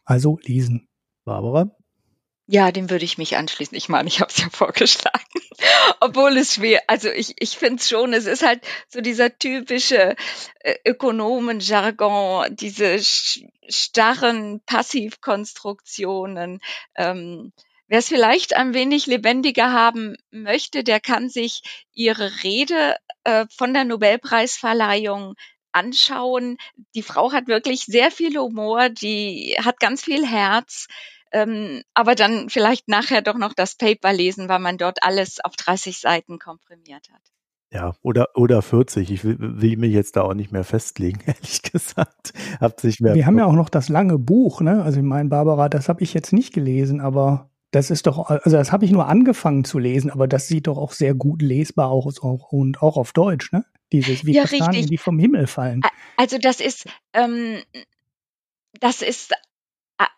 Also 0.06 0.40
lesen. 0.44 0.88
Barbara? 1.26 1.79
Ja, 2.52 2.72
dem 2.72 2.90
würde 2.90 3.06
ich 3.06 3.20
mich 3.20 3.38
anschließen. 3.38 3.78
Ich 3.78 3.90
meine, 3.90 4.08
ich 4.08 4.22
habe 4.22 4.32
es 4.32 4.40
ja 4.40 4.50
vorgeschlagen. 4.52 5.24
Obwohl 6.00 6.36
es 6.36 6.56
schwer, 6.56 6.82
also 6.88 7.08
ich, 7.08 7.36
ich 7.38 7.56
finde 7.56 7.76
es 7.76 7.88
schon, 7.88 8.12
es 8.12 8.26
ist 8.26 8.42
halt 8.42 8.66
so 8.88 9.02
dieser 9.02 9.38
typische 9.38 10.16
äh, 10.62 10.76
Ökonomen-Jargon, 10.84 12.56
diese 12.56 12.98
starren 13.70 14.62
Passivkonstruktionen. 14.66 16.60
Ähm, 16.96 17.54
Wer 17.88 18.00
es 18.00 18.08
vielleicht 18.08 18.56
ein 18.56 18.74
wenig 18.74 19.06
lebendiger 19.06 19.72
haben 19.72 20.16
möchte, 20.32 20.84
der 20.84 21.00
kann 21.00 21.30
sich 21.30 21.62
ihre 21.94 22.44
Rede 22.44 22.96
äh, 23.26 23.46
von 23.56 23.74
der 23.74 23.84
Nobelpreisverleihung 23.84 25.36
anschauen. 25.72 26.58
Die 26.96 27.02
Frau 27.04 27.32
hat 27.32 27.48
wirklich 27.48 27.86
sehr 27.86 28.12
viel 28.12 28.38
Humor, 28.38 28.90
die 28.90 29.56
hat 29.60 29.80
ganz 29.80 30.04
viel 30.04 30.26
Herz 30.26 30.88
ähm, 31.32 31.84
aber 31.94 32.16
dann 32.16 32.50
vielleicht 32.50 32.88
nachher 32.88 33.22
doch 33.22 33.38
noch 33.38 33.54
das 33.54 33.76
Paper 33.76 34.14
lesen, 34.14 34.50
weil 34.50 34.60
man 34.60 34.78
dort 34.78 35.04
alles 35.04 35.40
auf 35.44 35.56
30 35.56 36.00
Seiten 36.00 36.40
komprimiert 36.40 37.10
hat. 37.12 37.22
Ja, 37.72 37.94
oder, 38.02 38.30
oder 38.34 38.64
40. 38.64 39.12
Ich 39.12 39.24
will, 39.24 39.38
will 39.40 39.78
mich 39.78 39.94
jetzt 39.94 40.16
da 40.16 40.24
auch 40.24 40.34
nicht 40.34 40.52
mehr 40.52 40.64
festlegen, 40.64 41.20
ehrlich 41.26 41.62
gesagt. 41.62 42.34
Habt 42.60 42.82
sich 42.82 43.00
mehr 43.00 43.14
Wir 43.14 43.26
haben 43.26 43.38
ja 43.38 43.46
auch 43.46 43.54
noch 43.54 43.70
das 43.70 43.90
lange 43.90 44.18
Buch, 44.18 44.62
ne? 44.62 44.84
Also 44.84 45.00
ich 45.00 45.06
meine, 45.06 45.30
Barbara, 45.30 45.70
das 45.70 45.88
habe 45.88 46.02
ich 46.02 46.14
jetzt 46.14 46.34
nicht 46.34 46.54
gelesen, 46.54 47.00
aber 47.00 47.52
das 47.72 47.92
ist 47.92 48.08
doch, 48.08 48.30
also 48.30 48.58
das 48.58 48.72
habe 48.72 48.86
ich 48.86 48.92
nur 48.92 49.08
angefangen 49.08 49.64
zu 49.64 49.78
lesen, 49.78 50.10
aber 50.10 50.28
das 50.28 50.48
sieht 50.48 50.66
doch 50.66 50.80
auch 50.80 50.92
sehr 50.92 51.14
gut 51.14 51.44
lesbar 51.44 51.90
aus 51.90 52.22
auch, 52.24 52.52
und 52.52 52.82
auch 52.82 52.98
auf 52.98 53.14
Deutsch, 53.14 53.52
ne? 53.52 53.66
Dieses 53.92 54.26
wie 54.26 54.34
ja, 54.34 54.44
Kastanien, 54.44 54.70
richtig. 54.72 54.90
die 54.90 54.98
vom 54.98 55.20
Himmel 55.20 55.48
fallen. 55.48 55.82
Also 56.18 56.38
das 56.38 56.60
ist, 56.60 56.88
ähm, 57.14 57.58
das 58.80 59.02
ist 59.02 59.34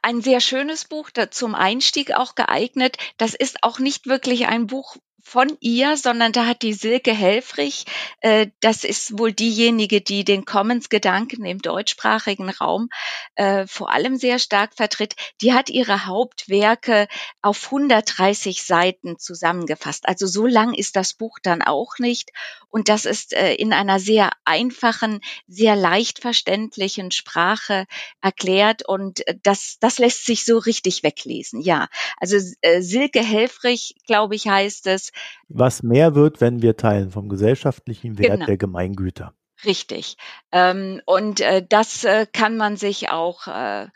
ein 0.02 0.22
sehr 0.22 0.40
schönes 0.40 0.86
Buch, 0.86 1.10
zum 1.32 1.56
Einstieg 1.56 2.14
auch 2.14 2.36
geeignet. 2.36 2.98
Das 3.18 3.34
ist 3.34 3.64
auch 3.64 3.80
nicht 3.80 4.08
wirklich 4.08 4.48
ein 4.48 4.68
Buch, 4.68 4.98
von 5.24 5.58
ihr, 5.60 5.98
sondern 5.98 6.32
da 6.32 6.46
hat 6.46 6.62
die 6.62 6.74
Silke 6.74 7.14
Helfrich, 7.14 7.86
äh, 8.22 8.48
das 8.60 8.84
ist 8.84 9.18
wohl 9.18 9.32
diejenige, 9.32 10.02
die 10.02 10.24
den 10.24 10.46
Commons-Gedanken 10.46 11.46
im 11.46 11.60
deutschsprachigen 11.60 12.50
Raum 12.50 12.90
äh, 13.36 13.68
vor 13.68 13.92
allem 13.92 14.18
sehr 14.18 14.40
stark 14.40 14.74
vertritt, 14.76 15.16
die 15.42 15.54
hat 15.54 15.70
ihre 15.70 16.06
Hauptwerke 16.06 17.08
auf 17.42 17.66
130 17.66 18.64
Seiten 18.64 19.20
zusammengefasst. 19.20 20.08
Also 20.08 20.28
so 20.28 20.46
lang 20.46 20.74
ist 20.74 20.96
das 20.96 21.14
Buch 21.14 21.40
dann 21.42 21.62
auch 21.62 21.98
nicht. 22.00 22.32
Und 22.70 22.88
das 22.88 23.06
ist 23.06 23.34
äh, 23.34 23.54
in 23.56 23.74
einer 23.74 24.00
sehr 24.00 24.32
einfachen, 24.46 25.20
sehr 25.48 25.76
leicht 25.76 26.20
verständlichen 26.20 27.12
Sprache 27.12 27.86
erklärt. 28.22 28.88
Und 28.88 29.28
äh, 29.28 29.36
das, 29.44 29.78
das 29.80 30.00
lässt 30.00 30.26
sich 30.26 30.46
so 30.46 30.58
richtig 30.58 31.04
weglesen. 31.04 31.62
Ja, 31.62 31.90
also 32.18 32.38
äh, 32.62 32.82
Silke 32.82 33.22
Helfrich, 33.22 33.96
glaube 34.08 34.36
ich, 34.36 34.48
heißt 34.48 34.88
es, 34.88 35.11
was 35.48 35.84
mehr 35.84 36.16
wird, 36.16 36.42
wenn 36.42 36.62
wir 36.62 36.78
teilen 36.78 37.12
vom 37.12 37.30
gesellschaftlichen 37.30 38.18
Wert 38.18 38.34
Genau. 38.34 38.46
der 38.46 38.58
Gemeingüter. 38.58 39.34
Richtig. 39.64 40.18
Ähm, 40.52 41.02
und 41.06 41.40
äh, 41.40 41.66
das 41.68 42.04
äh, 42.04 42.26
kann 42.32 42.58
man 42.58 42.78
sich 42.78 43.10
auch 43.10 43.48
äh, 43.48 43.88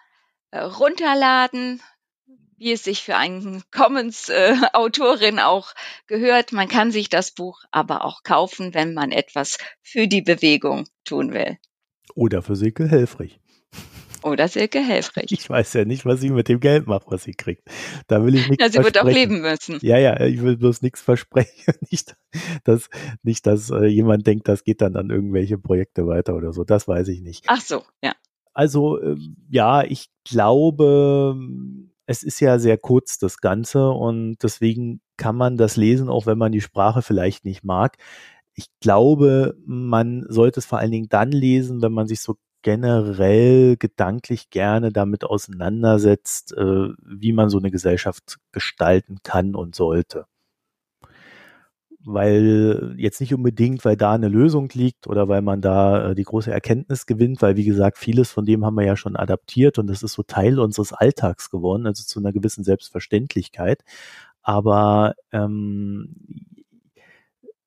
äh, 0.52 0.60
runterladen, 0.60 1.82
wie 2.58 2.72
es 2.72 2.84
sich 2.84 3.04
für 3.04 3.16
einen 3.16 3.64
Commons-Autorin 3.72 5.40
auch 5.40 5.74
gehört. 6.08 6.52
Man 6.52 6.68
kann 6.68 6.92
sich 6.92 7.10
das 7.10 7.32
Buch 7.32 7.64
aber 7.72 8.06
auch 8.06 8.24
kaufen, 8.24 8.74
wenn 8.74 8.94
man 8.94 9.12
etwas 9.12 9.58
für 9.82 10.08
die 10.08 10.22
Bewegung 10.22 10.86
tun 11.04 11.34
will. 11.34 11.58
Oder 12.14 12.42
für 12.42 12.56
Silke 12.56 12.88
Helfrich. 12.88 13.40
Oder 14.26 14.48
Silke 14.48 14.80
Helfrich. 14.80 15.32
Ich 15.32 15.48
weiß 15.48 15.74
ja 15.74 15.86
nicht, 15.86 16.04
was 16.04 16.20
sie 16.20 16.32
mit 16.32 16.50
dem 16.50 16.60
Geld 16.60 16.88
macht, 16.88 17.06
was 17.12 17.24
sie 17.24 17.34
kriegt. 17.34 17.62
Da 18.08 18.26
will 18.26 18.34
ich 18.34 18.50
nichts 18.50 18.64
Ja, 18.64 18.72
sie 18.72 18.80
wird 18.84 18.98
auch 18.98 19.04
versprechen. 19.04 19.30
leben 19.34 19.42
müssen. 19.42 19.78
Ja, 19.84 20.00
ja, 20.00 20.20
ich 20.26 20.42
will 20.42 20.58
bloß 20.58 20.82
nichts 20.82 21.00
versprechen. 21.00 21.52
Nicht, 21.92 22.16
dass, 22.64 22.90
nicht, 23.22 23.46
dass 23.46 23.70
äh, 23.70 23.86
jemand 23.86 24.26
denkt, 24.26 24.48
das 24.48 24.64
geht 24.64 24.82
dann 24.82 24.96
an 24.96 25.12
irgendwelche 25.12 25.60
Projekte 25.60 26.08
weiter 26.08 26.36
oder 26.36 26.54
so. 26.54 26.64
Das 26.64 26.88
weiß 26.88 27.08
ich 27.10 27.22
nicht. 27.22 27.46
Ach 27.48 27.62
so, 27.62 27.84
ja. 28.04 28.14
Also, 28.54 29.00
ähm, 29.00 29.36
ja, 29.48 29.84
ich 29.84 30.10
glaube, 30.28 31.38
es 32.08 32.24
ist 32.24 32.40
ja 32.40 32.58
sehr 32.58 32.78
kurz, 32.80 33.20
das 33.20 33.38
Ganze, 33.38 33.92
und 33.92 34.38
deswegen 34.42 35.02
kann 35.18 35.36
man 35.36 35.56
das 35.56 35.76
lesen, 35.76 36.10
auch 36.10 36.26
wenn 36.26 36.40
man 36.40 36.52
die 36.52 36.62
Sprache 36.62 37.04
vielleicht 37.04 37.46
nicht 37.46 37.64
mag. 37.64 37.98
Ich 38.56 38.68
glaube, 38.80 39.56
man 39.66 40.26
sollte 40.30 40.60
es 40.62 40.66
vor 40.66 40.80
allen 40.80 40.92
Dingen 40.92 41.10
dann 41.10 41.32
lesen, 41.32 41.82
wenn 41.82 41.92
man 41.92 42.08
sich 42.08 42.22
so 42.22 42.38
generell 42.66 43.78
gedanklich 43.78 44.50
gerne 44.50 44.92
damit 44.92 45.24
auseinandersetzt, 45.24 46.52
äh, 46.58 46.90
wie 47.00 47.32
man 47.32 47.50
so 47.50 47.60
eine 47.60 47.70
Gesellschaft 47.70 48.40
gestalten 48.52 49.20
kann 49.22 49.54
und 49.54 49.76
sollte. 49.76 50.26
Weil 52.04 52.96
jetzt 52.98 53.22
nicht 53.22 53.34
unbedingt, 53.36 53.86
weil 53.86 53.98
da 53.98 54.14
eine 54.14 54.30
Lösung 54.30 54.70
liegt 54.74 55.06
oder 55.06 55.28
weil 55.28 55.44
man 55.44 55.62
da 55.62 56.12
äh, 56.12 56.16
die 56.16 56.24
große 56.24 56.52
Erkenntnis 56.52 57.06
gewinnt, 57.06 57.44
weil 57.44 57.56
wie 57.56 57.66
gesagt, 57.66 58.00
vieles 58.00 58.32
von 58.32 58.46
dem 58.46 58.66
haben 58.66 58.76
wir 58.76 58.86
ja 58.86 58.96
schon 58.96 59.16
adaptiert 59.16 59.78
und 59.78 59.86
das 59.88 60.02
ist 60.02 60.14
so 60.14 60.24
Teil 60.24 60.60
unseres 60.60 60.92
Alltags 60.92 61.52
geworden, 61.52 61.86
also 61.86 62.04
zu 62.04 62.20
einer 62.20 62.34
gewissen 62.34 62.64
Selbstverständlichkeit. 62.64 63.84
Aber 64.42 65.14
ähm, 65.32 66.16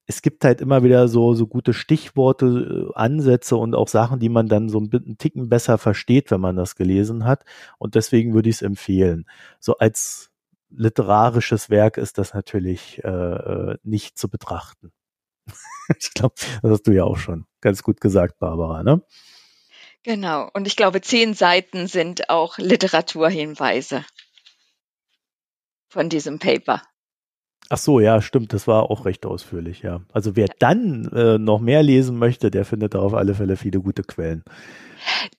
es 0.09 0.23
gibt 0.23 0.43
halt 0.43 0.63
immer 0.63 0.83
wieder 0.83 1.07
so, 1.07 1.35
so 1.35 1.47
gute 1.47 1.75
Stichworte, 1.75 2.89
äh, 2.91 2.99
Ansätze 2.99 3.57
und 3.57 3.75
auch 3.75 3.89
Sachen, 3.89 4.19
die 4.19 4.31
man 4.31 4.49
dann 4.49 4.71
so 4.71 4.81
ein 4.81 5.19
Ticken 5.19 5.51
besser 5.51 5.77
versteht, 5.77 6.31
wenn 6.31 6.41
man 6.41 6.57
das 6.57 6.77
gelesen 6.77 7.27
hat. 7.27 7.45
Und 7.77 7.95
deswegen 7.95 8.33
würde 8.33 8.49
ich 8.49 8.57
es 8.57 8.63
empfehlen. 8.63 9.27
So 9.61 9.77
als 9.77 10.31
literarisches 10.71 11.69
Werk 11.69 11.99
ist 11.99 12.17
das 12.17 12.33
natürlich 12.33 13.05
äh, 13.05 13.09
äh, 13.09 13.79
nicht 13.83 14.17
zu 14.17 14.31
betrachten. 14.31 14.93
ich 15.99 16.15
glaube, 16.15 16.37
das 16.63 16.71
hast 16.71 16.87
du 16.87 16.93
ja 16.93 17.05
auch 17.05 17.19
schon 17.19 17.45
ganz 17.61 17.83
gut 17.83 18.01
gesagt, 18.01 18.39
Barbara, 18.39 18.83
ne? 18.83 19.03
Genau. 20.05 20.49
Und 20.55 20.67
ich 20.67 20.77
glaube, 20.77 21.03
zehn 21.03 21.35
Seiten 21.35 21.87
sind 21.87 22.31
auch 22.31 22.57
Literaturhinweise 22.57 24.07
von 25.91 26.09
diesem 26.09 26.39
Paper. 26.39 26.83
Ach 27.71 27.79
so, 27.79 28.01
ja, 28.01 28.23
stimmt, 28.23 28.55
das 28.55 28.67
war 28.67 28.91
auch 28.91 29.05
recht 29.05 29.27
ausführlich, 29.27 29.83
ja. 29.83 30.01
Also 30.13 30.37
wer 30.37 30.47
dann 30.59 31.07
äh, 31.13 31.37
noch 31.37 31.61
mehr 31.61 31.83
lesen 31.83 32.19
möchte, 32.19 32.51
der 32.51 32.65
findet 32.65 32.95
da 32.95 33.01
auf 33.01 33.13
alle 33.13 33.35
Fälle 33.35 33.57
viele 33.57 33.81
gute 33.81 34.03
Quellen. 34.03 34.43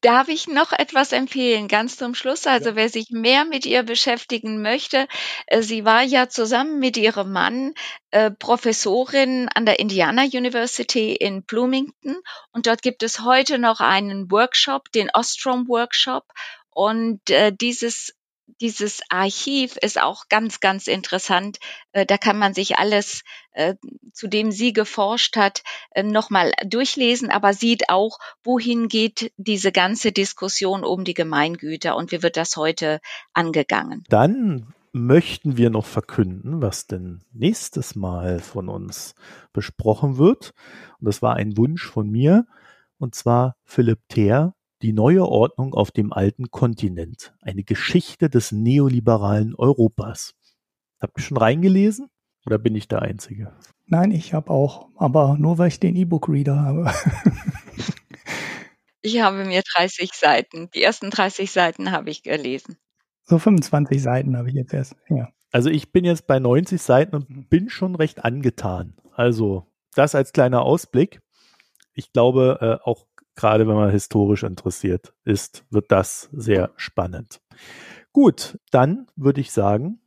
Darf 0.02 0.28
ich 0.30 0.48
noch 0.48 0.72
etwas 0.72 1.12
empfehlen, 1.12 1.68
ganz 1.68 1.98
zum 1.98 2.14
Schluss? 2.14 2.46
Also 2.46 2.76
wer 2.76 2.88
sich 2.88 3.10
mehr 3.10 3.46
mit 3.46 3.66
ihr 3.66 3.84
beschäftigen 3.84 4.62
möchte, 4.62 5.08
äh, 5.48 5.64
sie 5.64 5.86
war 5.86 6.04
ja 6.04 6.30
zusammen 6.30 6.80
mit 6.80 6.98
ihrem 6.98 7.32
Mann 7.32 7.74
äh, 8.12 8.30
Professorin 8.30 9.50
an 9.54 9.66
der 9.66 9.80
Indiana 9.80 10.24
University 10.24 11.14
in 11.14 11.44
Bloomington 11.44 12.18
und 12.52 12.68
dort 12.68 12.84
gibt 12.84 13.02
es 13.02 13.22
heute 13.22 13.58
noch 13.58 13.80
einen 13.80 14.30
Workshop, 14.30 14.92
den 14.92 15.10
Ostrom 15.14 15.68
Workshop 15.68 16.26
und 16.70 17.28
äh, 17.30 17.52
dieses 17.52 18.14
dieses 18.62 19.02
Archiv 19.10 19.78
ist 19.78 20.02
auch 20.02 20.26
ganz, 20.30 20.60
ganz 20.60 20.88
interessant. 20.88 21.58
Äh, 21.92 22.06
Da 22.06 22.18
kann 22.18 22.38
man 22.38 22.54
sich 22.54 22.78
alles, 22.78 23.24
äh, 23.52 23.76
zu 24.14 24.28
dem 24.28 24.52
sie 24.52 24.74
geforscht 24.74 25.36
hat, 25.36 25.64
äh, 25.92 26.04
nochmal 26.04 26.54
durchlesen, 26.66 27.30
aber 27.32 27.54
sieht 27.54 27.90
auch, 27.90 28.20
wohin 28.44 28.88
geht 28.88 29.32
diese 29.38 29.72
ganze 29.72 30.12
Diskussion 30.12 30.84
um 30.84 31.04
die 31.04 31.14
Gemeingüter 31.14 31.96
und 31.96 32.12
wie 32.12 32.24
wird 32.24 32.38
das 32.38 32.58
heute 32.58 33.00
angegangen. 33.34 34.04
Dann 34.10 34.74
möchten 34.92 35.58
wir 35.58 35.70
noch 35.70 35.86
verkünden, 35.86 36.62
was 36.62 36.88
denn 36.88 37.22
nächstes 37.32 37.96
Mal 37.96 38.40
von 38.40 38.70
uns 38.70 39.14
besprochen 39.54 40.18
wird. 40.18 40.54
Und 41.00 41.06
das 41.06 41.22
war 41.22 41.36
ein 41.36 41.58
Wunsch 41.58 41.86
von 41.86 42.10
mir, 42.10 42.46
und 42.98 43.16
zwar 43.16 43.56
Philipp 43.64 44.00
Theer, 44.10 44.56
die 44.82 44.94
neue 44.94 45.26
Ordnung 45.26 45.74
auf 45.74 45.92
dem 45.92 46.14
alten 46.14 46.52
Kontinent, 46.52 47.34
eine 47.42 47.64
Geschichte 47.64 48.30
des 48.30 48.52
neoliberalen 48.52 49.56
Europas. 49.56 50.36
Habt 51.00 51.18
ihr 51.18 51.24
schon 51.24 51.38
reingelesen 51.38 52.10
oder 52.46 52.58
bin 52.58 52.76
ich 52.76 52.88
der 52.88 53.02
Einzige? 53.02 53.54
Nein, 53.86 54.12
ich 54.12 54.34
habe 54.34 54.52
auch, 54.52 54.90
aber 54.96 55.36
nur 55.38 55.58
weil 55.58 55.70
ich 55.70 55.80
den 55.80 55.96
E-Book-Reader 55.96 56.62
habe. 56.62 56.94
ich 59.02 59.22
habe 59.22 59.46
mir 59.46 59.64
30 59.76 60.12
Seiten, 60.14 60.70
die 60.74 60.84
ersten 60.84 61.10
30 61.10 61.52
Seiten 61.52 61.92
habe 61.92 62.10
ich 62.10 62.24
gelesen. 62.24 62.78
So 63.24 63.38
25 63.38 64.02
Seiten 64.02 64.38
habe 64.38 64.50
ich 64.50 64.56
jetzt 64.56 64.74
erst, 64.74 64.96
ja. 65.10 65.30
Also 65.52 65.70
ich 65.70 65.92
bin 65.92 66.06
jetzt 66.06 66.28
bei 66.28 66.40
90 66.40 66.82
Seiten 66.82 67.16
und 67.16 67.30
mhm. 67.30 67.48
bin 67.48 67.70
schon 67.70 67.96
recht 67.96 68.24
angetan. 68.24 68.96
Also 69.16 69.66
das 69.96 70.16
als 70.16 70.32
kleiner 70.34 70.62
Ausblick. 70.62 71.22
Ich 71.94 72.14
glaube, 72.14 72.60
äh, 72.62 72.88
auch 72.88 73.08
gerade 73.40 73.68
wenn 73.70 73.76
man 73.76 73.90
historisch 73.90 74.44
interessiert 74.44 75.14
ist, 75.24 75.64
wird 75.70 75.94
das 75.94 76.30
sehr 76.34 76.72
spannend. 76.76 77.40
Gut, 78.12 78.60
dann 78.70 79.08
würde 79.16 79.40
ich 79.40 79.54
sagen, 79.54 80.02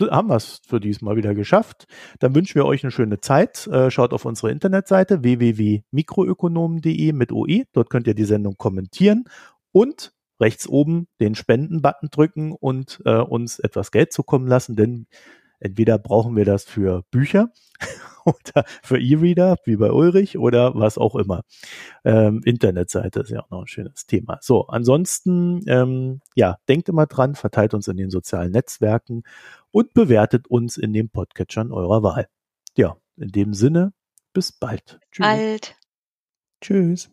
haben 0.00 0.28
wir 0.28 0.36
es 0.36 0.62
für 0.66 0.80
diesmal 0.80 1.16
wieder 1.16 1.34
geschafft. 1.34 1.86
Dann 2.18 2.34
wünschen 2.34 2.54
wir 2.54 2.64
euch 2.64 2.82
eine 2.82 2.90
schöne 2.90 3.20
Zeit. 3.20 3.66
Äh, 3.66 3.90
schaut 3.90 4.14
auf 4.14 4.24
unsere 4.24 4.50
Internetseite 4.50 5.22
www.mikroökonomen.de 5.22 7.12
mit 7.12 7.30
OE. 7.30 7.64
Dort 7.74 7.90
könnt 7.90 8.06
ihr 8.06 8.14
die 8.14 8.24
Sendung 8.24 8.56
kommentieren 8.56 9.24
und 9.70 10.14
rechts 10.40 10.66
oben 10.66 11.08
den 11.20 11.34
Spenden-Button 11.34 12.08
drücken 12.10 12.52
und 12.52 13.02
äh, 13.04 13.18
uns 13.18 13.58
etwas 13.58 13.90
Geld 13.90 14.14
zukommen 14.14 14.48
lassen, 14.48 14.76
denn 14.76 15.06
entweder 15.60 15.98
brauchen 15.98 16.36
wir 16.36 16.46
das 16.46 16.64
für 16.64 17.04
Bücher 17.10 17.52
oder 18.24 18.64
für 18.82 18.98
E-Reader, 18.98 19.56
wie 19.64 19.76
bei 19.76 19.90
Ulrich, 19.90 20.38
oder 20.38 20.74
was 20.74 20.98
auch 20.98 21.16
immer. 21.16 21.42
Ähm, 22.04 22.40
Internetseite 22.44 23.20
ist 23.20 23.30
ja 23.30 23.40
auch 23.40 23.50
noch 23.50 23.60
ein 23.62 23.66
schönes 23.66 24.06
Thema. 24.06 24.38
So, 24.40 24.66
ansonsten, 24.66 25.62
ähm, 25.66 26.20
ja, 26.34 26.58
denkt 26.68 26.88
immer 26.88 27.06
dran, 27.06 27.34
verteilt 27.34 27.74
uns 27.74 27.88
in 27.88 27.96
den 27.96 28.10
sozialen 28.10 28.52
Netzwerken 28.52 29.22
und 29.70 29.94
bewertet 29.94 30.48
uns 30.48 30.76
in 30.76 30.92
den 30.92 31.10
Podcatchern 31.10 31.72
eurer 31.72 32.02
Wahl. 32.02 32.28
Ja, 32.76 32.96
in 33.16 33.28
dem 33.28 33.54
Sinne, 33.54 33.92
bis 34.32 34.52
bald. 34.52 35.00
Tschüss. 35.10 35.26
Bald. 35.26 35.76
Tschüss. 36.60 37.10